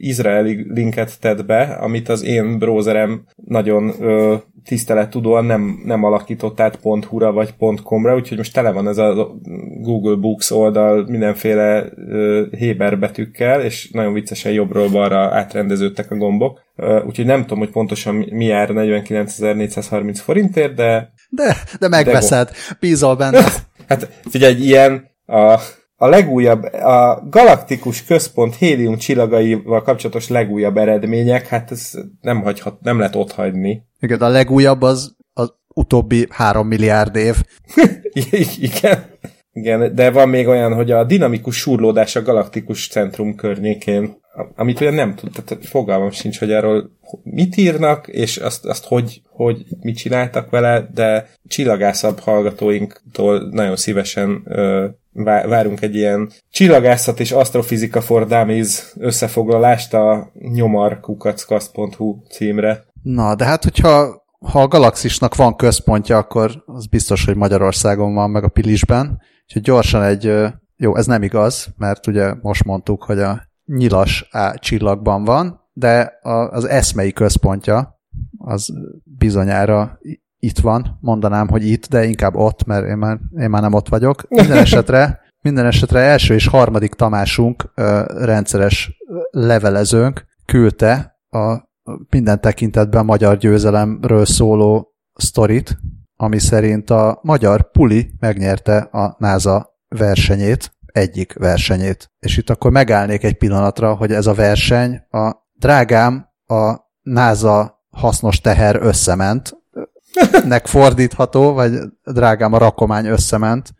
[0.00, 6.78] izraeli linket tett be, amit az én browserem nagyon ö, tisztelettudóan nem, nem alakított át
[6.82, 9.36] .hu-ra vagy .com-ra, úgyhogy most tele van ez a
[9.80, 16.60] Google Books oldal mindenféle ö, héber betűkkel, és nagyon viccesen jobbról balra átrendeződtek a gombok.
[16.76, 21.12] Ö, úgyhogy nem tudom, hogy pontosan mi jár 49.430 forintért, de...
[21.28, 23.44] De, de megveszed, bízol benne.
[23.88, 25.60] hát figyelj, ilyen a
[26.02, 32.98] a legújabb, a galaktikus központ hélium csillagaival kapcsolatos legújabb eredmények, hát ez nem, hagyhat, nem
[32.98, 33.82] lehet ott hagyni.
[33.98, 37.36] Igen, a legújabb az az utóbbi három milliárd év.
[38.60, 39.04] Igen.
[39.52, 44.19] Igen, de van még olyan, hogy a dinamikus súrlódás a galaktikus centrum környékén,
[44.56, 46.90] amit olyan nem tud, tehát fogalmam sincs, hogy erről
[47.22, 54.42] mit írnak, és azt, azt hogy, hogy mit csináltak vele, de csillagászabb hallgatóinktól nagyon szívesen
[54.44, 54.86] ö,
[55.22, 62.84] várunk egy ilyen csillagászat és asztrofizika for dummies összefoglalást a nyomarkukackast.hu címre.
[63.02, 68.30] Na, de hát hogyha ha a galaxisnak van központja, akkor az biztos, hogy Magyarországon van,
[68.30, 69.20] meg a Pilisben.
[69.44, 70.32] Úgyhogy gyorsan egy,
[70.76, 76.18] jó, ez nem igaz, mert ugye most mondtuk, hogy a nyilas á, csillagban van, de
[76.50, 78.00] az eszmei központja
[78.38, 78.72] az
[79.04, 79.98] bizonyára
[80.38, 83.88] itt van, mondanám, hogy itt, de inkább ott, mert én már, én már nem ott
[83.88, 84.24] vagyok.
[84.28, 87.72] Minden esetre, minden esetre első és harmadik Tamásunk
[88.06, 91.68] rendszeres levelezőnk küldte a
[92.10, 95.78] minden tekintetben magyar győzelemről szóló sztorit,
[96.16, 102.10] ami szerint a magyar Puli megnyerte a NASA versenyét, egyik versenyét.
[102.18, 108.40] És itt akkor megállnék egy pillanatra, hogy ez a verseny a drágám a NASA hasznos
[108.40, 109.56] teher összement,
[110.44, 113.74] nek fordítható, vagy drágám a rakomány összement,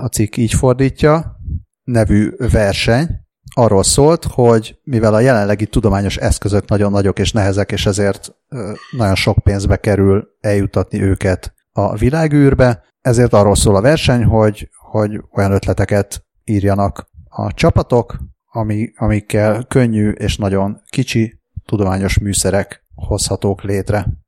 [0.00, 1.40] a cikk így fordítja,
[1.84, 3.08] nevű verseny,
[3.54, 8.34] arról szólt, hogy mivel a jelenlegi tudományos eszközök nagyon nagyok és nehezek, és ezért
[8.90, 15.20] nagyon sok pénzbe kerül eljutatni őket a világűrbe, ezért arról szól a verseny, hogy, hogy
[15.32, 18.18] olyan ötleteket írjanak a csapatok,
[18.52, 24.22] ami, amikkel könnyű és nagyon kicsi tudományos műszerek hozhatók létre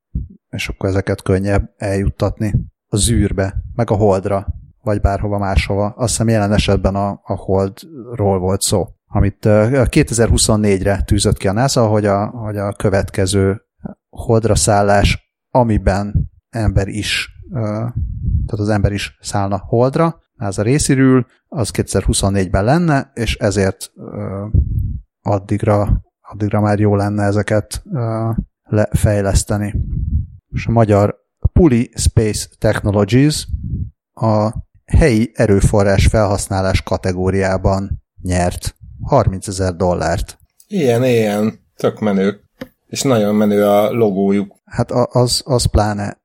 [0.55, 2.55] és akkor ezeket könnyebb eljuttatni
[2.88, 4.46] a zűrbe, meg a holdra,
[4.83, 5.87] vagy bárhova máshova.
[5.87, 11.87] Azt hiszem jelen esetben a, a holdról volt szó, amit 2024-re tűzött ki a NASA,
[11.87, 13.62] hogy a, hogy a következő
[14.09, 17.94] holdra szállás, amiben ember is, tehát
[18.46, 23.92] az ember is szállna holdra, ez a részirül, az 2024-ben lenne, és ezért
[25.22, 27.83] addigra, addigra már jó lenne ezeket
[28.62, 29.74] lefejleszteni
[30.54, 31.16] és a magyar
[31.52, 33.48] Puli Space Technologies
[34.12, 34.50] a
[34.85, 40.38] helyi erőforrás felhasználás kategóriában nyert 30 ezer dollárt.
[40.66, 42.40] Ilyen, ilyen, tök menő.
[42.87, 44.54] És nagyon menő a logójuk.
[44.64, 46.22] Hát az, az pláne.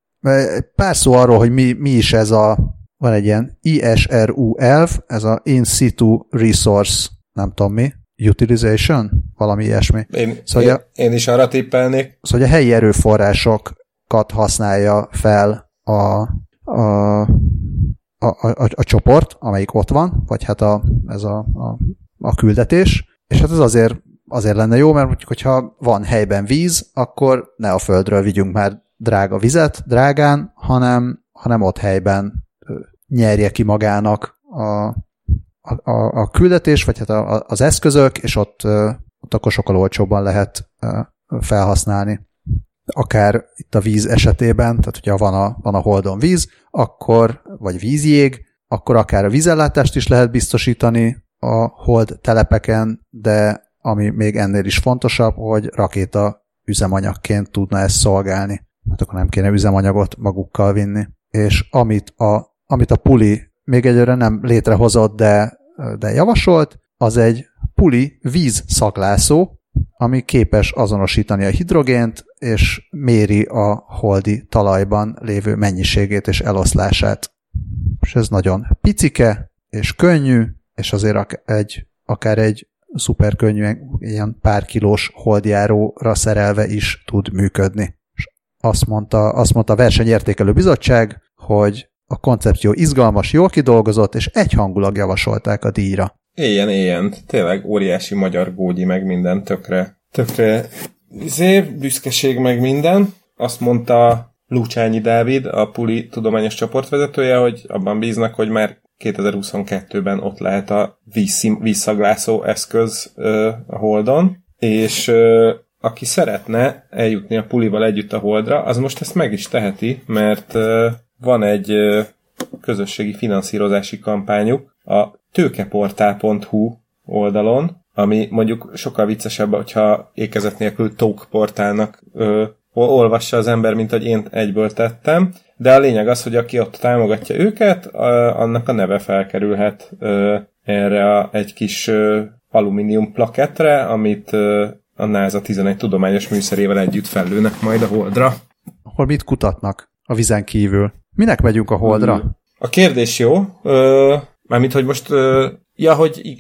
[0.76, 2.58] Pár szó arról, hogy mi, mi is ez a,
[3.00, 7.94] van egy ilyen ISRU elv, ez a In Situ Resource, nem tudom mi,
[8.28, 10.06] Utilization, valami ilyesmi.
[10.10, 12.20] Én, szóval én, a, én is arra tippelnék.
[12.22, 13.74] Szóval a helyi erőforrások
[14.34, 15.94] használja fel a,
[16.64, 17.22] a,
[18.18, 21.78] a, a, a csoport, amelyik ott van, vagy hát a, ez a, a,
[22.20, 23.96] a küldetés, és hát ez azért,
[24.28, 28.82] azért lenne jó, mert mondjuk, hogyha van helyben víz, akkor ne a földről vigyünk már
[28.98, 32.49] drága vizet, drágán, hanem, hanem ott helyben
[33.10, 34.88] nyerje ki magának a,
[35.84, 38.64] a, a küldetés, vagy hát a, az eszközök, és ott,
[39.20, 40.70] ott akkor sokkal olcsóbban lehet
[41.40, 42.28] felhasználni.
[42.86, 47.80] akár itt a víz esetében, tehát hogyha van a, van a holdon víz, akkor, vagy
[47.80, 54.66] vízjég, akkor akár a vízellátást is lehet biztosítani a hold telepeken, de ami még ennél
[54.66, 58.68] is fontosabb, hogy rakéta üzemanyagként tudna ezt szolgálni.
[58.90, 61.08] Hát akkor nem kéne üzemanyagot magukkal vinni.
[61.30, 65.58] És amit a, amit a puli még egyre nem létrehozott, de,
[65.98, 69.60] de javasolt, az egy puli vízszaklászó,
[69.98, 77.32] ami képes azonosítani a hidrogént, és méri a holdi talajban lévő mennyiségét és eloszlását.
[78.02, 84.66] És ez nagyon picike, és könnyű, és azért egy, akár egy szuper könnyűen ilyen pár
[84.66, 87.98] kilós holdjáróra szerelve is tud működni.
[88.14, 88.28] És
[88.60, 94.98] azt mondta, azt mondta a versenyértékelő bizottság, hogy a koncepció izgalmas, jól kidolgozott, és egyhangulag
[94.98, 96.16] javasolták a díjra.
[96.34, 97.14] Éljen, éljen.
[97.28, 99.98] Tényleg óriási magyar gógyi, meg minden tökre.
[100.12, 100.66] Tökre
[101.10, 103.14] izé, büszkeség meg minden.
[103.36, 110.40] Azt mondta Lucsányi Dávid, a Puli tudományos csoportvezetője, hogy abban bíznak, hogy már 2022-ben ott
[110.40, 111.00] lehet a
[111.60, 118.64] vízszaglászó eszköz ö, a Holdon, és ö, aki szeretne eljutni a Pulival együtt a Holdra,
[118.64, 121.78] az most ezt meg is teheti, mert ö, van egy
[122.62, 126.74] közösségi finanszírozási kampányuk a tőkeportál.hu
[127.06, 133.92] oldalon, ami mondjuk sokkal viccesebb, hogyha ékezet nélkül Talk portálnak ö, olvassa az ember, mint
[133.92, 138.72] hogy én egyből tettem, de a lényeg az, hogy aki ott támogatja őket, annak a
[138.72, 139.92] neve felkerülhet
[140.64, 141.92] erre a, egy kis
[142.50, 144.32] alumínium plakettre, amit
[144.96, 148.34] a NASA 11 tudományos műszerével együtt fellőnek majd a Holdra.
[148.84, 150.94] Hol mit kutatnak a vizen kívül?
[151.16, 152.40] Minek megyünk a Holdra?
[152.58, 153.46] A kérdés jó.
[153.64, 155.10] Ö, mármint, hogy most...
[155.10, 156.40] Ö, ja, hogy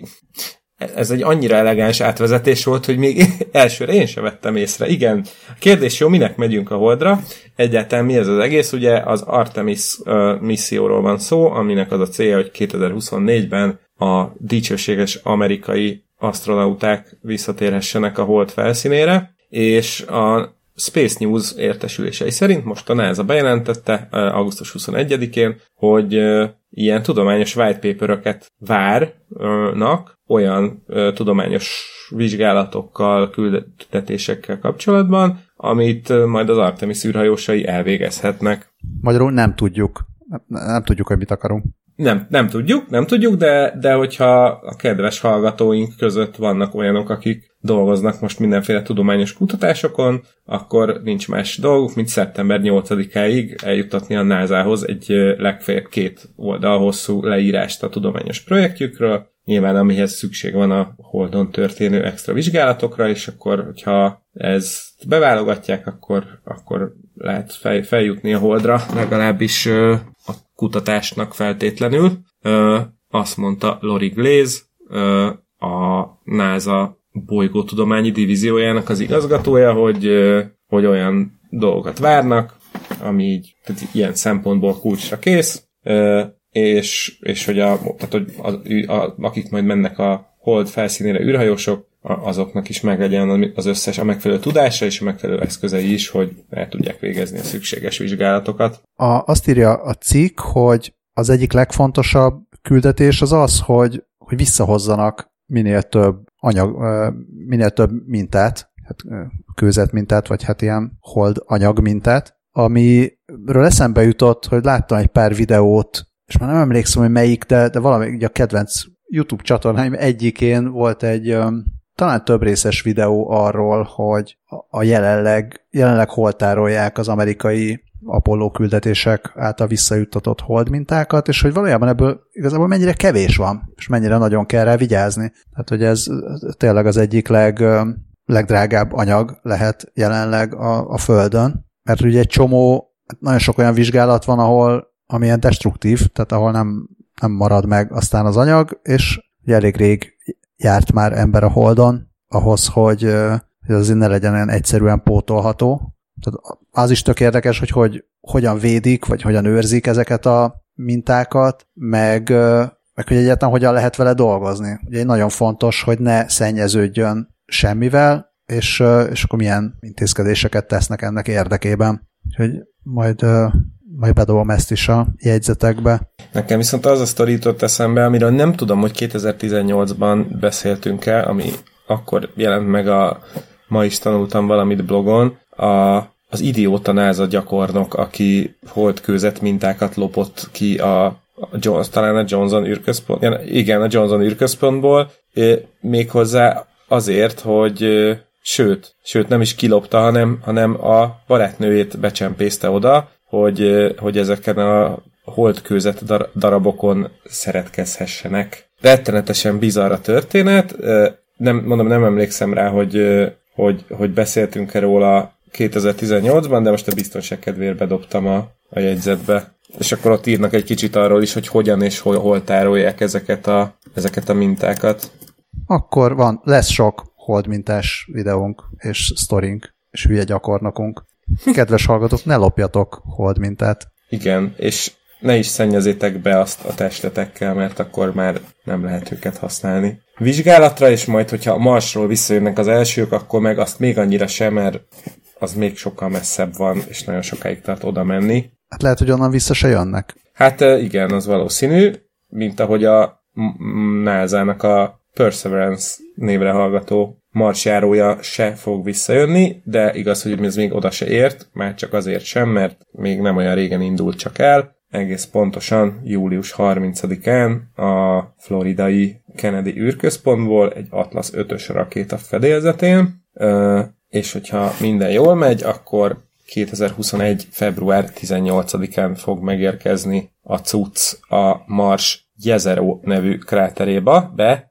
[0.95, 4.87] ez egy annyira elegáns átvezetés volt, hogy még elsőre én sem vettem észre.
[4.87, 7.19] Igen, a kérdés jó, minek megyünk a Holdra?
[7.55, 8.71] Egyáltalán mi ez az egész?
[8.71, 15.15] Ugye az Artemis uh, misszióról van szó, aminek az a célja, hogy 2024-ben a dicsőséges
[15.15, 23.23] amerikai astronauták visszatérhessenek a Hold felszínére, és a Space News értesülései szerint most a NASA
[23.23, 26.13] bejelentette augusztus 21-én, hogy
[26.69, 37.67] ilyen tudományos white paperöket várnak olyan tudományos vizsgálatokkal, küldetésekkel kapcsolatban, amit majd az Artemis űrhajósai
[37.67, 38.73] elvégezhetnek.
[39.01, 40.05] Magyarul nem tudjuk.
[40.27, 41.65] Nem, nem tudjuk, hogy mit akarunk.
[41.99, 47.55] Nem, nem tudjuk, nem tudjuk, de, de hogyha a kedves hallgatóink között vannak olyanok, akik
[47.61, 54.87] dolgoznak most mindenféle tudományos kutatásokon, akkor nincs más dolguk, mint szeptember 8-áig eljutatni a NASA-hoz
[54.87, 55.07] egy
[55.37, 62.03] legfeljebb két oldal hosszú leírást a tudományos projektjükről, nyilván amihez szükség van a Holdon történő
[62.03, 69.69] extra vizsgálatokra, és akkor, hogyha ezt beválogatják, akkor, akkor lehet fel, feljutni a Holdra, legalábbis
[70.59, 72.11] kutatásnak feltétlenül.
[73.09, 74.59] Azt mondta Lori Glaze,
[75.57, 80.09] a NASA bolygótudományi divíziójának az igazgatója, hogy,
[80.67, 82.55] hogy olyan dolgokat várnak,
[83.01, 85.67] ami így, tehát ilyen szempontból kulcsra kész,
[86.49, 91.87] és, és hogy, a, tehát, hogy a, a, akik majd mennek a hold felszínére űrhajósok,
[92.01, 96.67] azoknak is meglegyen az összes a megfelelő tudása és a megfelelő eszközei is, hogy el
[96.67, 98.81] tudják végezni a szükséges vizsgálatokat.
[98.95, 105.27] A, azt írja a cikk, hogy az egyik legfontosabb küldetés az az, hogy, hogy visszahozzanak
[105.45, 106.77] minél több anyag,
[107.47, 108.97] minél több mintát, hát
[109.55, 115.35] kőzet mintát, vagy hát ilyen hold anyag mintát, amiről eszembe jutott, hogy láttam egy pár
[115.35, 118.81] videót, és már nem emlékszem, hogy melyik, de, de valami ugye a kedvenc
[119.11, 121.37] YouTube csatornáim egyikén volt egy
[121.99, 124.37] talán több részes videó arról, hogy
[124.69, 131.87] a jelenleg, jelenleg holtárolják az amerikai Apollo küldetések által visszajuttatott hold mintákat, és hogy valójában
[131.87, 135.31] ebből igazából mennyire kevés van, és mennyire nagyon kell rá vigyázni.
[135.51, 136.05] Tehát, hogy ez
[136.57, 137.63] tényleg az egyik leg,
[138.25, 144.25] legdrágább anyag lehet jelenleg a, a Földön, mert ugye egy csomó, nagyon sok olyan vizsgálat
[144.25, 146.89] van, ahol amilyen destruktív, tehát ahol nem,
[147.21, 150.17] nem marad meg aztán az anyag, és elég rég
[150.63, 153.01] járt már ember a Holdon, ahhoz, hogy,
[153.65, 155.95] hogy az ne legyen olyan egyszerűen pótolható.
[156.21, 161.67] Tehát az is tök érdekes, hogy, hogy hogyan védik, vagy hogyan őrzik ezeket a mintákat,
[161.73, 162.29] meg,
[162.93, 164.79] meg hogy egyáltalán hogyan lehet vele dolgozni.
[164.85, 172.07] Ugye nagyon fontos, hogy ne szennyeződjön semmivel, és, és akkor milyen intézkedéseket tesznek ennek érdekében.
[172.27, 172.51] Úgyhogy
[172.83, 173.25] majd
[173.99, 176.11] majd bedobom ezt is a jegyzetekbe.
[176.31, 181.49] Nekem viszont az a sztori jutott eszembe, amiről nem tudom, hogy 2018-ban beszéltünk-e, ami
[181.87, 183.19] akkor jelent meg a
[183.67, 190.77] ma is tanultam valamit blogon, a az idióta NASA gyakornok, aki holdkőzet mintákat lopott ki
[190.77, 191.17] a, a
[191.59, 195.11] Jones, talán a Johnson űrközpont, igen, a Johnson űrközpontból,
[195.81, 197.87] méghozzá azért, hogy
[198.41, 204.97] sőt, sőt nem is kilopta, hanem, hanem a barátnőjét becsempészte oda, hogy, hogy ezeken a
[205.23, 206.03] holdkőzet
[206.35, 208.69] darabokon szeretkezhessenek.
[208.81, 210.75] Rettenetesen bizarra a történet,
[211.37, 213.23] nem, mondom, nem emlékszem rá, hogy,
[213.53, 219.53] hogy, hogy beszéltünk-e róla 2018-ban, de most a biztonság kedvéért bedobtam a, a jegyzetbe.
[219.77, 223.47] És akkor ott írnak egy kicsit arról is, hogy hogyan és hol, hol tárolják ezeket
[223.47, 225.11] a, ezeket a mintákat.
[225.65, 231.03] Akkor van, lesz sok holdmintás videónk és sztorink és hülye gyakornokunk.
[231.53, 233.87] Kedves hallgatók, ne lopjatok holdmintát.
[234.09, 239.37] Igen, és ne is szennyezétek be azt a testetekkel, mert akkor már nem lehet őket
[239.37, 240.01] használni.
[240.17, 244.53] Vizsgálatra, és majd, hogyha a Marsról visszajönnek az elsők, akkor meg azt még annyira sem,
[244.53, 244.79] mert
[245.39, 248.49] az még sokkal messzebb van, és nagyon sokáig tart oda menni.
[248.69, 250.15] Hát lehet, hogy onnan vissza se jönnek.
[250.33, 251.91] Hát igen, az valószínű,
[252.27, 253.23] mint ahogy a
[254.03, 260.91] NASA-nak a Perseverance névre hallgató marsjárója se fog visszajönni, de igaz, hogy ez még oda
[260.91, 265.25] se ért, már csak azért sem, mert még nem olyan régen indult csak el, egész
[265.25, 273.25] pontosan július 30-án a floridai Kennedy űrközpontból egy Atlas 5-ös rakéta fedélzetén,
[274.09, 277.47] és hogyha minden jól megy, akkor 2021.
[277.51, 284.68] február 18-án fog megérkezni a cucc a Mars Jezero nevű kráteréba, be,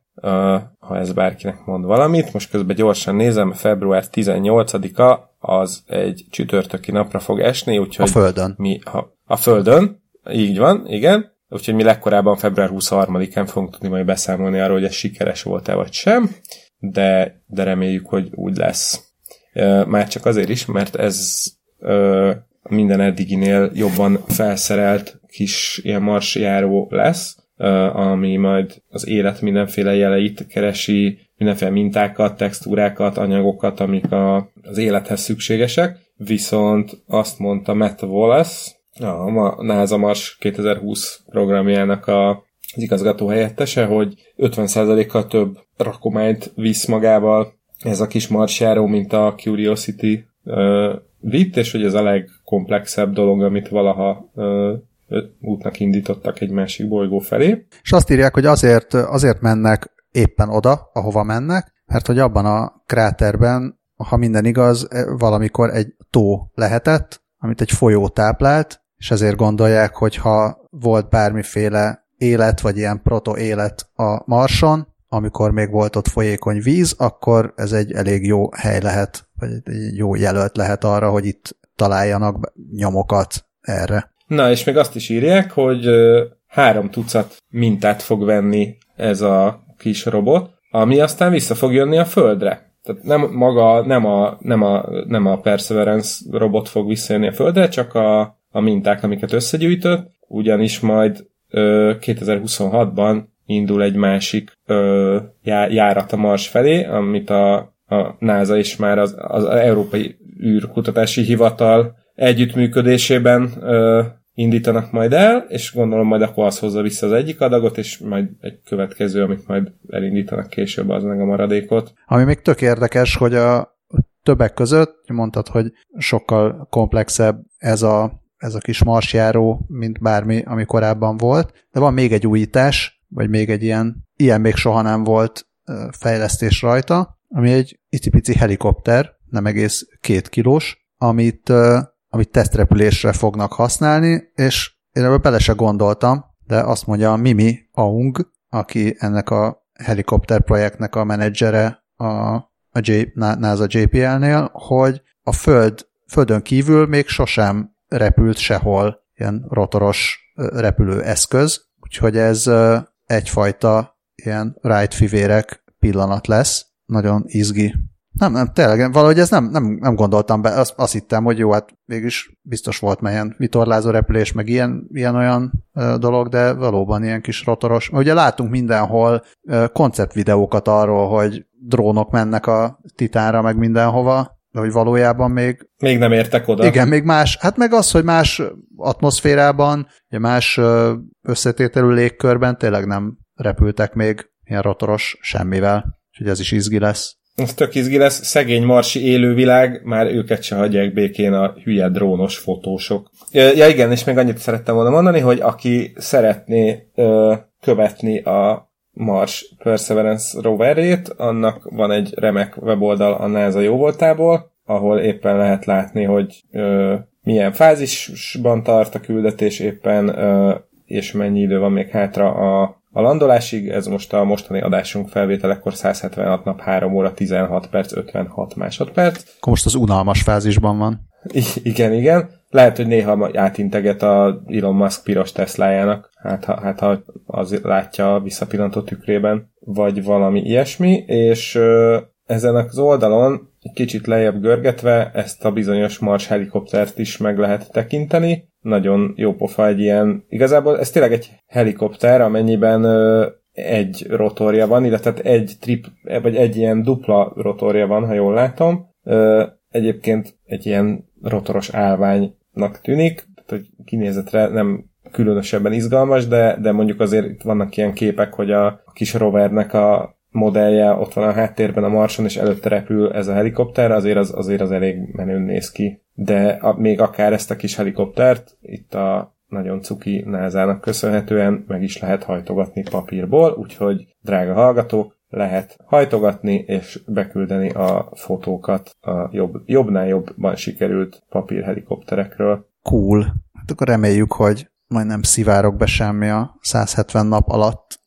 [0.78, 2.32] ha ez bárkinek mond valamit.
[2.32, 8.06] Most közben gyorsan nézem, február 18-a az egy csütörtöki napra fog esni, úgyhogy...
[8.06, 8.54] A Földön.
[8.56, 11.36] Mi, ha, a Földön, így van, igen.
[11.48, 15.92] Úgyhogy mi legkorábban február 23-án fogunk tudni majd beszámolni arról, hogy ez sikeres volt-e vagy
[15.92, 16.30] sem,
[16.78, 19.12] de, de reméljük, hogy úgy lesz.
[19.86, 21.42] Már csak azért is, mert ez
[22.62, 27.36] minden eddiginél jobban felszerelt kis ilyen marsjáró lesz,
[27.92, 35.20] ami majd az élet mindenféle jeleit keresi, mindenféle mintákat, textúrákat, anyagokat, amik a, az élethez
[35.20, 35.98] szükségesek.
[36.16, 42.30] Viszont azt mondta Matt Wallace, a NASA Mars 2020 programjának a,
[42.74, 49.34] az igazgató helyettese, hogy 50%-kal több rakományt visz magával ez a kis marsjáró, mint a
[49.36, 54.72] Curiosity uh, vitt, és hogy ez a legkomplexebb dolog, amit valaha uh,
[55.40, 57.66] útnak indítottak egy másik bolygó felé.
[57.82, 62.82] És azt írják, hogy azért, azért mennek éppen oda, ahova mennek, mert hogy abban a
[62.86, 64.88] kráterben, ha minden igaz,
[65.18, 72.06] valamikor egy tó lehetett, amit egy folyó táplált, és ezért gondolják, hogy ha volt bármiféle
[72.16, 77.92] élet, vagy ilyen proto-élet a Marson, amikor még volt ott folyékony víz, akkor ez egy
[77.92, 84.12] elég jó hely lehet, vagy egy jó jelölt lehet arra, hogy itt találjanak nyomokat erre.
[84.28, 85.88] Na, és még azt is írják, hogy
[86.46, 92.04] három tucat mintát fog venni ez a kis robot, ami aztán vissza fog jönni a
[92.04, 92.72] Földre.
[92.82, 97.68] Tehát nem maga, nem a, nem a, nem a Perseverance robot fog visszajönni a Földre,
[97.68, 98.20] csak a,
[98.50, 105.16] a minták, amiket összegyűjtött, ugyanis majd ö, 2026-ban indul egy másik ö,
[105.68, 107.56] járat a Mars felé, amit a,
[107.86, 114.02] a NASA és már az, az Európai űrkutatási hivatal együttműködésében ö,
[114.38, 118.28] indítanak majd el, és gondolom majd akkor az hozza vissza az egyik adagot, és majd
[118.40, 121.92] egy következő, amit majd elindítanak később, az meg a maradékot.
[122.06, 123.78] Ami még tök érdekes, hogy a
[124.22, 130.64] többek között, mondtad, hogy sokkal komplexebb ez a, ez a kis marsjáró, mint bármi, ami
[130.64, 135.04] korábban volt, de van még egy újítás, vagy még egy ilyen, ilyen még soha nem
[135.04, 135.46] volt
[135.98, 141.52] fejlesztés rajta, ami egy icipici helikopter, nem egész két kilós, amit
[142.08, 147.58] amit tesztrepülésre fognak használni, és én ebbe bele se gondoltam, de azt mondja a Mimi
[147.72, 152.34] Aung, aki ennek a helikopter projektnek a menedzsere a,
[152.70, 160.32] a J, NASA JPL-nél, hogy a Föld, Földön kívül még sosem repült sehol ilyen rotoros
[160.34, 162.50] repülő eszköz, úgyhogy ez
[163.06, 167.74] egyfajta ilyen ride fivérek pillanat lesz, nagyon izgi
[168.18, 171.52] nem, nem, tényleg, valahogy ez nem, nem, nem gondoltam be, azt, azt hittem, hogy jó,
[171.52, 175.64] hát mégis biztos volt már ilyen vitorlázó repülés, meg ilyen, ilyen olyan
[175.98, 177.88] dolog, de valóban ilyen kis rotoros.
[177.92, 179.24] Ugye látunk mindenhol
[179.72, 185.68] konceptvideókat arról, hogy drónok mennek a titánra, meg mindenhova, de hogy valójában még...
[185.82, 186.66] Még nem értek oda.
[186.66, 188.42] Igen, még más, hát meg az, hogy más
[188.76, 190.60] atmoszférában, ugye más
[191.22, 197.17] összetételű légkörben tényleg nem repültek még ilyen rotoros semmivel, úgyhogy ez is izgi lesz.
[197.38, 202.38] Ez tök izgi lesz, szegény marsi élővilág, már őket se hagyják békén a hülye drónos
[202.38, 203.10] fotósok.
[203.32, 209.54] Ja igen, és még annyit szerettem volna mondani, hogy aki szeretné ö, követni a Mars
[209.62, 216.42] Perseverance roverét, annak van egy remek weboldal a NASA jóvoltából, ahol éppen lehet látni, hogy
[216.52, 222.77] ö, milyen fázisban tart a küldetés éppen, ö, és mennyi idő van még hátra a
[222.90, 228.54] a landolásig, ez most a mostani adásunk felvételekor 176 nap, 3 óra, 16 perc, 56
[228.54, 229.22] másodperc.
[229.36, 231.00] Akkor most az unalmas fázisban van.
[231.32, 232.30] I- igen, igen.
[232.50, 238.14] Lehet, hogy néha átinteget a Elon Musk piros Teslájának, hát ha, hát, ha az látja
[238.14, 245.10] a visszapillantó tükrében, vagy valami ilyesmi, és ö, ezen az oldalon egy kicsit lejjebb görgetve
[245.14, 250.78] ezt a bizonyos Mars helikoptert is meg lehet tekinteni, nagyon jó pofa egy ilyen, igazából
[250.78, 255.86] ez tényleg egy helikopter, amennyiben ö, egy rotorja van, illetve egy trip,
[256.22, 258.86] vagy egy ilyen dupla rotorja van, ha jól látom.
[259.02, 266.72] Ö, egyébként egy ilyen rotoros állványnak tűnik, tehát hogy kinézetre nem különösebben izgalmas, de, de
[266.72, 271.32] mondjuk azért itt vannak ilyen képek, hogy a kis rovernek a modellje ott van a
[271.32, 275.42] háttérben a Marson, és előtte repül ez a helikopter, azért az, azért az elég menőn
[275.42, 276.02] néz ki.
[276.14, 281.82] De a, még akár ezt a kis helikoptert itt a nagyon cuki názának köszönhetően meg
[281.82, 289.54] is lehet hajtogatni papírból, úgyhogy drága hallgatók, lehet hajtogatni és beküldeni a fotókat a jobb,
[289.64, 292.66] jobbnál jobban sikerült papírhelikopterekről.
[292.82, 293.22] Cool.
[293.52, 298.00] Hát akkor reméljük, hogy majd nem szivárok be semmi a 170 nap alatt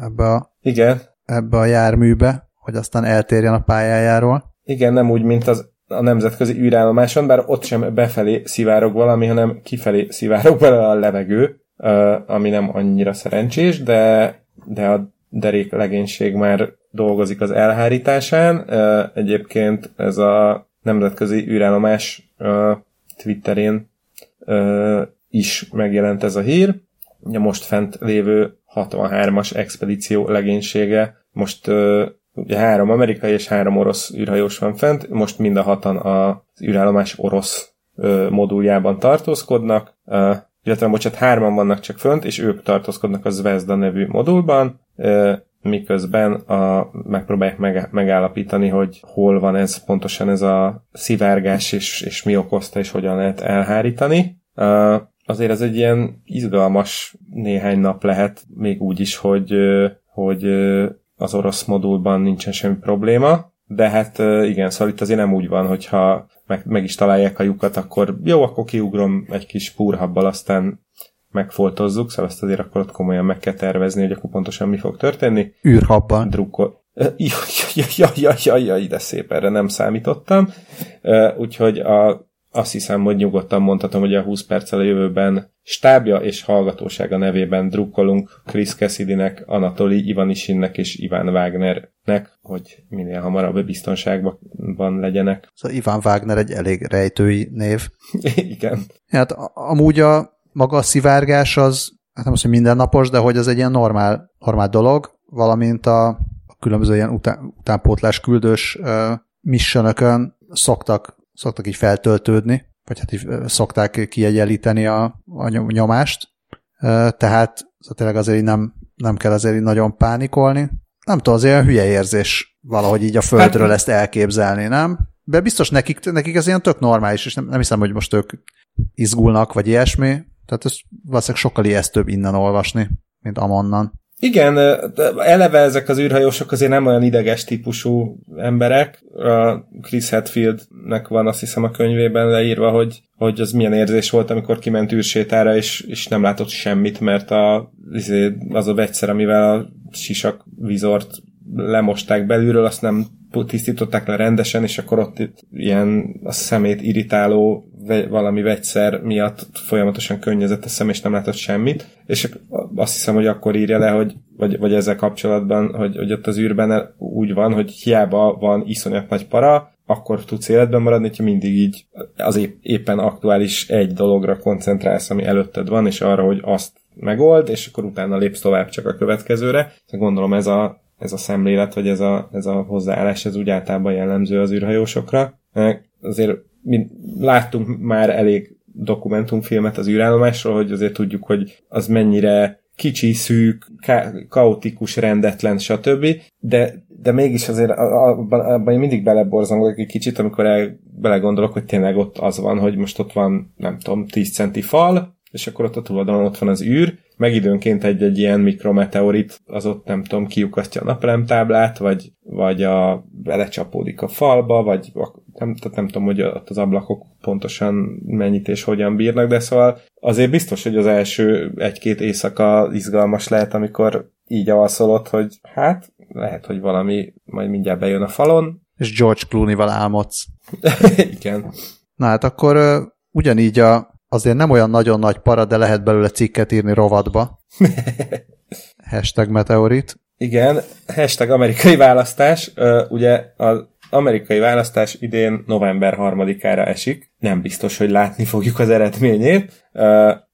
[0.00, 4.44] ebbe a Igen, ebbe a járműbe, hogy aztán eltérjen a pályájáról.
[4.64, 9.60] Igen, nem úgy, mint az a nemzetközi űrállomáson, bár ott sem befelé szivárog valami, hanem
[9.62, 11.60] kifelé szivárog bele a levegő,
[12.26, 18.70] ami nem annyira szerencsés, de, de a derék legénység már dolgozik az elhárításán.
[19.14, 22.32] Egyébként ez a nemzetközi űrállomás
[23.16, 23.90] Twitterén
[25.30, 26.74] is megjelent ez a hír.
[27.32, 31.68] A most fent lévő 63-as expedíció legénysége most
[32.34, 37.14] ugye három amerikai és három orosz űrhajós van fent, most mind a hatan az űrállomás
[37.18, 37.72] orosz
[38.30, 39.94] moduljában tartózkodnak,
[40.62, 44.80] illetve bocsánat, hárman vannak csak fönt, és ők tartózkodnak a Zvezda nevű modulban,
[45.62, 52.22] miközben a, megpróbálják meg, megállapítani, hogy hol van ez pontosan ez a szivárgás, és, és
[52.22, 54.40] mi okozta, és hogyan lehet elhárítani.
[55.26, 59.54] Azért ez egy ilyen izgalmas néhány nap lehet, még úgy is, hogy,
[60.04, 60.42] hogy
[61.18, 65.66] az orosz modulban nincsen semmi probléma, de hát igen, szóval itt azért nem úgy van,
[65.66, 70.86] hogyha meg, meg is találják a lyukat, akkor jó, akkor kiugrom egy kis púrhabbal, aztán
[71.30, 74.96] megfoltozzuk, szóval ezt azért akkor ott komolyan meg kell tervezni, hogy akkor pontosan mi fog
[74.96, 75.52] történni.
[75.66, 76.30] Űrhabban.
[76.30, 76.86] Drukkol.
[77.16, 77.36] Ja,
[77.74, 80.48] ja, ja, ja, ja, ja, ide szép, erre nem számítottam.
[81.36, 86.42] Úgyhogy a azt hiszem, hogy nyugodtan mondhatom, hogy a 20 perccel a jövőben stábja és
[86.42, 95.52] hallgatósága nevében drukkolunk Chris Cassidy-nek, Anatoli Ivanisinnek és Iván Wagnernek, hogy minél hamarabb biztonságban legyenek.
[95.54, 97.88] Szóval Iván Wagner egy elég rejtői név.
[98.54, 98.78] Igen.
[99.08, 103.48] Hát amúgy a maga a szivárgás az, hát nem azt, hogy mindennapos, de hogy az
[103.48, 106.08] egy ilyen normál, normál dolog, valamint a,
[106.46, 113.26] a különböző ilyen után, utánpótlás küldős uh, missionökön szoktak szoktak így feltöltődni, vagy hát így
[113.46, 116.28] szokták kiegyenlíteni a, a nyomást,
[117.16, 120.70] tehát szóval tényleg azért nem, nem kell azért így nagyon pánikolni.
[121.06, 124.98] Nem tudom, azért hülye érzés valahogy így a földről hát, ezt elképzelni, nem?
[125.24, 128.30] De biztos nekik, nekik ez ilyen tök normális, és nem, nem hiszem, hogy most ők
[128.94, 130.06] izgulnak, vagy ilyesmi.
[130.46, 130.72] Tehát ez
[131.04, 134.00] valószínűleg sokkal ijesztőbb innen olvasni, mint amonnan.
[134.20, 134.58] Igen,
[135.18, 139.02] eleve ezek az űrhajósok azért nem olyan ideges típusú emberek.
[139.14, 144.30] A Chris Hadfieldnek van azt hiszem a könyvében leírva, hogy, hogy az milyen érzés volt,
[144.30, 149.54] amikor kiment űrsétára, és, és nem látott semmit, mert a, izé, az a vegyszer, amivel
[149.54, 151.10] a sisak vizort
[151.54, 153.06] lemosták belülről, azt nem
[153.46, 157.67] tisztították le rendesen, és akkor ott itt ilyen a szemét irritáló
[158.08, 162.28] valami vegyszer miatt folyamatosan könnyezett a szem, és nem látott semmit, és
[162.74, 166.38] azt hiszem, hogy akkor írja le, hogy, vagy, vagy ezzel kapcsolatban, hogy, hogy ott az
[166.38, 171.54] űrben úgy van, hogy hiába van iszonyat nagy para, akkor tudsz életben maradni, hogyha mindig
[171.54, 176.72] így az épp, éppen aktuális egy dologra koncentrálsz, ami előtted van, és arra, hogy azt
[176.94, 179.72] megold, és akkor utána lépsz tovább csak a következőre.
[179.90, 183.92] Gondolom ez a, ez a szemlélet, vagy ez a, ez a hozzáállás, ez úgy általában
[183.92, 185.40] jellemző az űrhajósokra.
[186.02, 186.86] Azért mi
[187.18, 194.28] láttunk már elég dokumentumfilmet az űrállomásról, hogy azért tudjuk, hogy az mennyire kicsi, szűk, ka-
[194.28, 196.06] kaotikus, rendetlen, stb.
[196.38, 201.64] De de mégis azért abban, abban én mindig beleborzongok egy kicsit, amikor el, belegondolok, hogy
[201.64, 205.64] tényleg ott az van, hogy most ott van, nem tudom, 10 centi fal, és akkor
[205.64, 210.04] ott a túloldalon ott van az űr, meg időnként egy-egy ilyen mikrometeorit, az ott nem
[210.04, 214.92] tudom, kiukasztja a napelemtáblát, vagy, vagy a, belecsapódik a falba, vagy
[215.34, 217.74] nem, tehát nem tudom, hogy ott az ablakok pontosan
[218.06, 223.54] mennyit és hogyan bírnak, de szóval azért biztos, hogy az első egy-két éjszaka izgalmas lehet,
[223.54, 228.60] amikor így alszolod, hogy hát lehet, hogy valami majd mindjárt bejön a falon.
[228.76, 230.26] És George Clooney-val álmodsz.
[231.18, 231.52] Igen.
[231.94, 236.08] Na hát akkor uh, ugyanígy a, azért nem olyan nagyon nagy para, de lehet belőle
[236.08, 237.38] cikket írni rovatba.
[238.90, 240.00] Hashtag meteorit.
[240.16, 240.60] Igen,
[240.94, 242.52] hashtag amerikai választás.
[242.88, 247.12] Ugye az amerikai választás idén november 3-ára esik.
[247.18, 249.70] Nem biztos, hogy látni fogjuk az eredményét.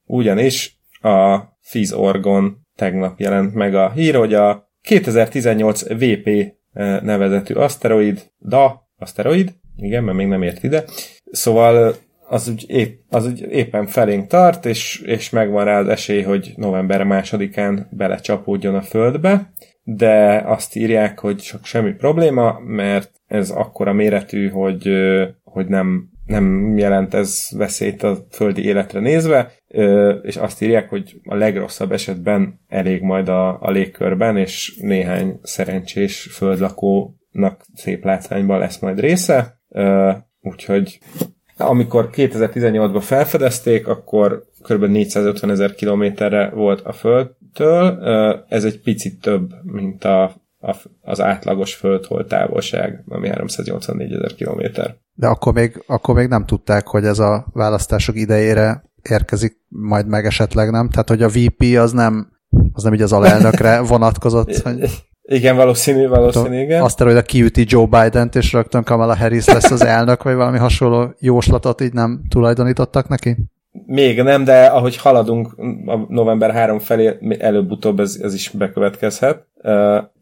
[0.05, 6.31] Ugyanis a Fiz Orgon tegnap jelent meg a hír, hogy a 2018 VP
[7.03, 10.85] nevezetű aszteroid, DA aszteroid, igen, mert még nem ért ide,
[11.31, 11.95] szóval
[12.27, 16.53] az úgy, épp, az úgy éppen felénk tart, és, és megvan rá az esély, hogy
[16.57, 19.53] november másodikán belecsapódjon a Földbe,
[19.83, 24.91] de azt írják, hogy csak semmi probléma, mert ez akkora méretű, hogy,
[25.43, 29.53] hogy nem, nem jelent ez veszélyt a földi életre nézve,
[30.23, 36.23] és azt írják, hogy a legrosszabb esetben elég majd a, a légkörben, és néhány szerencsés
[36.23, 39.61] földlakónak szép látványban lesz majd része,
[40.41, 40.99] úgyhogy
[41.57, 44.85] amikor 2018-ban felfedezték, akkor kb.
[44.85, 47.99] 450 ezer kilométerre volt a Földtől,
[48.49, 50.23] ez egy picit több, mint a,
[50.61, 54.97] a, az átlagos földhol távolság, ami 384 ezer kilométer.
[55.15, 60.25] De akkor még, akkor még nem tudták, hogy ez a választások idejére érkezik majd meg
[60.27, 60.89] esetleg, nem?
[60.89, 62.33] Tehát, hogy a VP az nem,
[62.73, 64.91] az nem így az alelnökre vonatkozott, hogy...
[65.27, 66.83] Igen, valószínű, valószínű, igen.
[66.83, 70.59] Azt hogy a kiüti Joe Biden-t, és rögtön Kamala Harris lesz az elnök, vagy valami
[70.59, 73.37] hasonló jóslatot így nem tulajdonítottak neki?
[73.87, 75.55] Még nem, de ahogy haladunk
[75.87, 79.47] a november 3 felé, előbb-utóbb ez, ez is bekövetkezhet.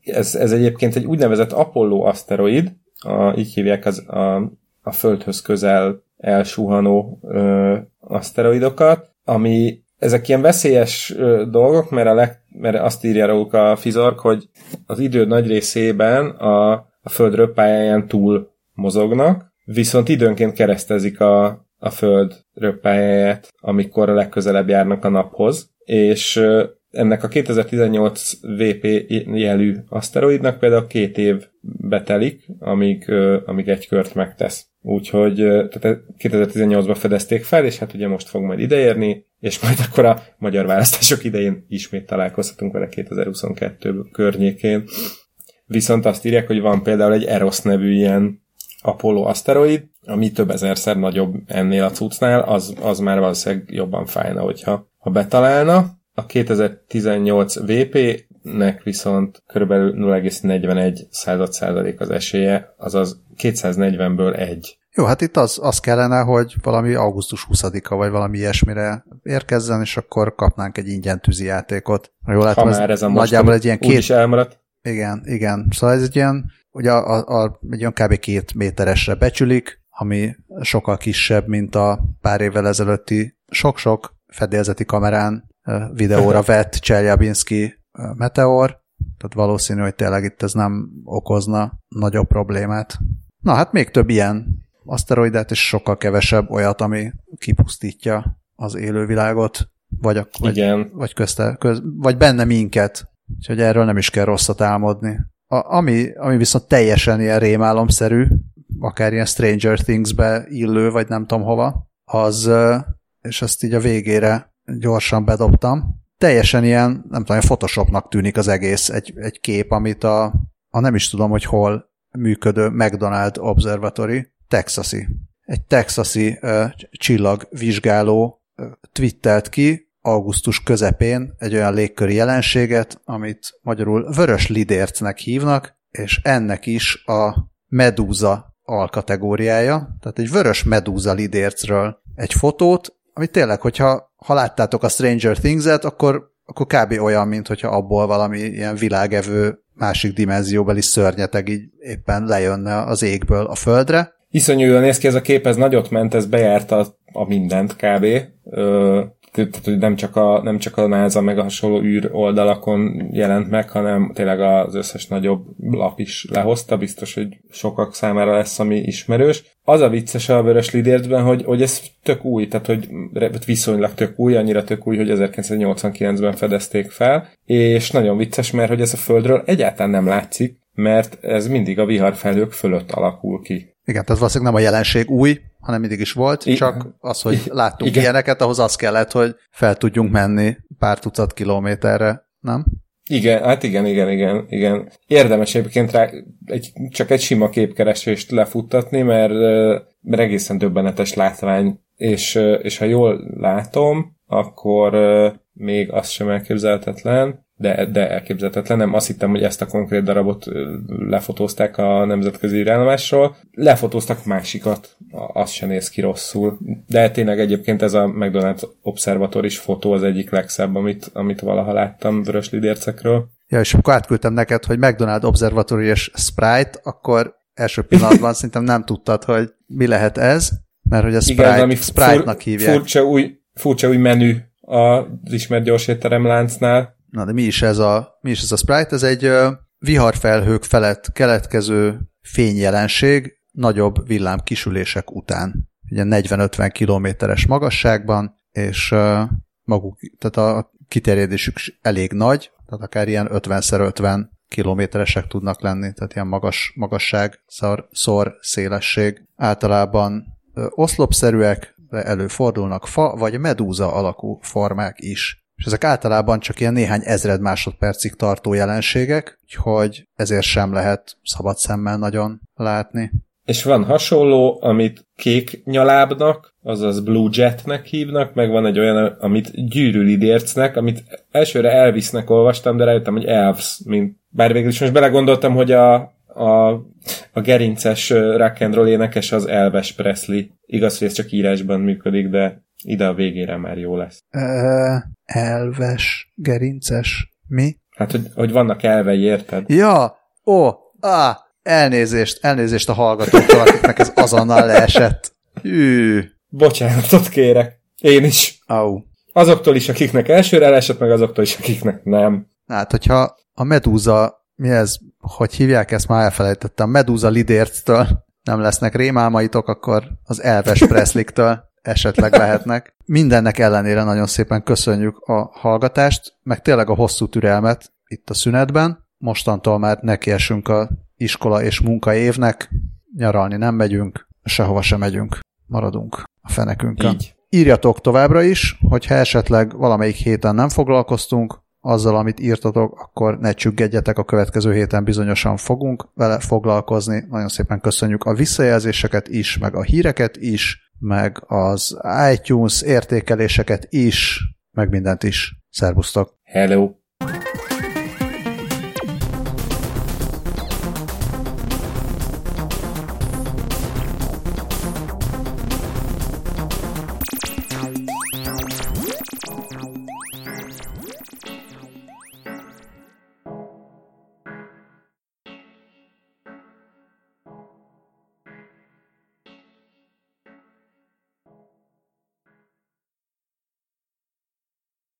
[0.05, 4.37] Ez, ez egyébként egy úgynevezett Apollo aszteroid, a, így hívják az, a,
[4.83, 12.42] a Földhöz közel elsuhanó ö, aszteroidokat, ami ezek ilyen veszélyes ö, dolgok, mert, a leg,
[12.53, 14.49] mert azt írja róluk a fizork, hogy
[14.87, 21.91] az idő nagy részében a, a Föld röppályáján túl mozognak, viszont időnként keresztezik a, a
[21.91, 26.43] Föld röppályáját, amikor a legközelebb járnak a naphoz, és
[26.93, 28.85] ennek a 2018 VP
[29.35, 33.11] jelű aszteroidnak például két év betelik, amíg,
[33.45, 34.67] amíg egy kört megtesz.
[34.81, 35.35] Úgyhogy
[35.71, 40.23] tehát 2018-ban fedezték fel, és hát ugye most fog majd ideérni, és majd akkor a
[40.39, 44.85] magyar választások idején ismét találkozhatunk vele 2022 környékén.
[45.67, 48.43] Viszont azt írják, hogy van például egy Eros nevű ilyen
[48.83, 54.41] Apollo aszteroid, ami több ezerszer nagyobb ennél a cuccnál, az, az már valószínűleg jobban fájna,
[54.41, 56.01] hogyha ha betalálna.
[56.15, 59.71] A 2018 VP-nek viszont kb.
[59.71, 64.77] 0,41 század százalék az esélye, azaz 240-ből egy.
[64.95, 69.97] Jó, hát itt az, az kellene, hogy valami augusztus 20-a vagy valami ilyesmire érkezzen, és
[69.97, 72.13] akkor kapnánk egy ingyen tűzi játékot.
[72.27, 73.99] Jól látom, ez, ez a nagyjából egy ilyen két...
[73.99, 74.61] is elmaradt.
[74.83, 75.69] Igen, igen.
[75.71, 78.19] Szóval ez egy ilyen, ugye a, a, a, egy olyan kb.
[78.19, 85.51] két méteresre becsülik, ami sokkal kisebb, mint a pár évvel ezelőtti sok-sok fedélzeti kamerán
[85.93, 87.75] videóra vett Cseljabinski
[88.15, 88.81] Meteor,
[89.19, 92.99] tehát valószínű, hogy tényleg itt ez nem okozna nagyobb problémát.
[93.41, 100.17] Na hát még több ilyen aszteroidát, és sokkal kevesebb olyat, ami kipusztítja az élővilágot, vagy,
[100.17, 100.91] a, vagy, Igen.
[100.93, 103.11] vagy, közte, köz, vagy benne minket.
[103.37, 105.21] Úgyhogy erről nem is kell rosszat álmodni.
[105.47, 108.27] A, ami, ami viszont teljesen ilyen rémálomszerű,
[108.81, 112.51] akár ilyen Stranger Things-be illő, vagy nem tudom hova, az,
[113.21, 118.89] és ezt így a végére gyorsan bedobtam, teljesen ilyen, nem tudom, Photoshopnak tűnik az egész,
[118.89, 120.35] egy, egy kép, amit a,
[120.69, 125.09] a nem is tudom, hogy hol működő McDonald Observatory, texasi.
[125.43, 134.13] Egy texasi uh, csillagvizsgáló uh, twittelt ki augusztus közepén egy olyan légköri jelenséget, amit magyarul
[134.15, 142.33] vörös lidércnek hívnak, és ennek is a medúza alkategóriája, tehát egy vörös medúza lidércről egy
[142.33, 147.01] fotót, ami tényleg, hogyha ha láttátok a Stranger Things-et, akkor, akkor kb.
[147.01, 153.47] olyan, mint hogyha abból valami ilyen világevő másik dimenzióbeli szörnyeteg így éppen lejönne az égből
[153.47, 154.13] a földre.
[154.31, 158.07] Iszonyú jól néz ki ez a kép, ez nagyot ment, ez bejárta a mindent kb.
[158.51, 159.03] Ö,
[159.33, 163.51] tehát hogy nem csak, a, nem csak a NASA meg a hasonló űr oldalakon jelent
[163.51, 168.77] meg, hanem tényleg az összes nagyobb lap is lehozta, biztos, hogy sokak számára lesz, ami
[168.77, 169.45] ismerős.
[169.65, 172.89] Az a vicces a Vörös Lidértben, hogy, hogy ez tök új, tehát hogy
[173.47, 178.81] viszonylag tök új, annyira tök új, hogy 1989-ben fedezték fel, és nagyon vicces, mert hogy
[178.81, 183.75] ez a Földről egyáltalán nem látszik, mert ez mindig a viharfelhők fölött alakul ki.
[183.85, 187.41] Igen, tehát valószínűleg nem a jelenség új, hanem mindig is volt, I- csak az, hogy
[187.53, 188.03] láttunk igen.
[188.03, 192.65] ilyeneket, ahhoz az kellett, hogy fel tudjunk menni pár tucat kilométerre, nem?
[193.11, 194.91] Igen, hát igen, igen, igen, igen.
[195.07, 196.11] Érdemes egyébként rá
[196.45, 199.33] egy, csak egy sima képkeresést lefuttatni, mert,
[200.01, 204.93] mert egészen döbbenetes látvány, és, és ha jól látom, akkor
[205.53, 208.79] még az sem elképzelhetetlen, de, de elképzelhetetlen.
[208.79, 210.45] Nem azt hittem, hogy ezt a konkrét darabot
[211.09, 213.37] lefotózták a nemzetközi irányomásról.
[213.53, 214.97] Lefotóztak másikat,
[215.33, 216.59] az sem néz ki rosszul.
[216.87, 222.23] De tényleg egyébként ez a McDonald's Observatoris fotó az egyik legszebb, amit, amit valaha láttam
[222.23, 223.29] vörös lidércekről.
[223.49, 228.85] Ja, és akkor átküldtem neked, hogy McDonald's Observatory és Sprite, akkor első pillanatban szerintem nem
[228.85, 230.51] tudtad, hogy mi lehet ez,
[230.83, 232.77] mert hogy a Sprite, Igen, Sprite-nak hívják.
[232.77, 236.97] Furcsa új, furcsa új menü az ismert gyorsétterem láncnál.
[237.13, 238.95] Na de mi is ez a, mi is ez a Sprite?
[238.95, 239.31] Ez egy
[239.79, 245.71] viharfelhők felett keletkező fényjelenség nagyobb villám kisülések után.
[245.91, 248.95] Ugye 40-50 kilométeres magasságban, és
[249.63, 256.27] maguk, tehát a kiterjedésük elég nagy, tehát akár ilyen 50x50 kilométeresek tudnak lenni, tehát ilyen
[256.27, 259.27] magas, magasság, szor, szor szélesség.
[259.37, 260.25] Általában
[260.69, 267.01] oszlopszerűek, de előfordulnak fa vagy medúza alakú formák is és ezek általában csak ilyen néhány
[267.05, 273.11] ezred másodpercig tartó jelenségek, úgyhogy ezért sem lehet szabad szemmel nagyon látni.
[273.45, 279.69] És van hasonló, amit kék nyalábnak, azaz Blue Jetnek hívnak, meg van egy olyan, amit
[279.69, 285.55] gyűrűlidércnek, amit elsőre Elvisnek olvastam, de rájöttem, hogy Elves, mint bár végül is most belegondoltam,
[285.55, 285.95] hogy a,
[286.27, 286.69] a,
[287.33, 290.41] a gerinces rock and roll énekes az Elves Presley.
[290.67, 294.25] Igaz, hogy ez csak írásban működik, de ide a végére már jó lesz.
[295.25, 297.77] Elves, gerinces, mi?
[297.91, 299.71] Hát, hogy, hogy vannak elvei, érted?
[299.71, 300.69] Ja, ó,
[301.01, 305.35] á, elnézést, elnézést a hallgatóktól, akiknek ez azonnal leesett.
[305.63, 306.23] Hű.
[306.49, 307.81] Bocsánatot kérek.
[308.01, 308.59] Én is.
[308.67, 309.01] Au.
[309.33, 312.47] Azoktól is, akiknek elsőre leesett, meg azoktól is, akiknek nem.
[312.67, 318.95] Hát, hogyha a medúza, mi ez, hogy hívják ezt, már elfelejtettem, medúza lidérctől nem lesznek
[318.95, 322.95] rémálmaitok, akkor az elves preszliktől esetleg lehetnek.
[323.05, 329.07] Mindennek ellenére nagyon szépen köszönjük a hallgatást, meg tényleg a hosszú türelmet itt a szünetben.
[329.19, 332.71] Mostantól már nekiesünk a iskola és munka évnek,
[333.17, 337.11] nyaralni nem megyünk, sehova sem megyünk, maradunk a fenekünkön.
[337.11, 337.35] Így.
[337.49, 344.19] Írjatok továbbra is, hogyha esetleg valamelyik héten nem foglalkoztunk, azzal, amit írtatok, akkor ne csüggedjetek,
[344.19, 347.25] a következő héten bizonyosan fogunk vele foglalkozni.
[347.31, 352.01] Nagyon szépen köszönjük a visszajelzéseket is, meg a híreket is, meg az
[352.33, 354.41] iTunes értékeléseket is,
[354.71, 355.57] meg mindent is.
[355.71, 356.39] Szerbusztok!
[356.43, 357.02] Hello!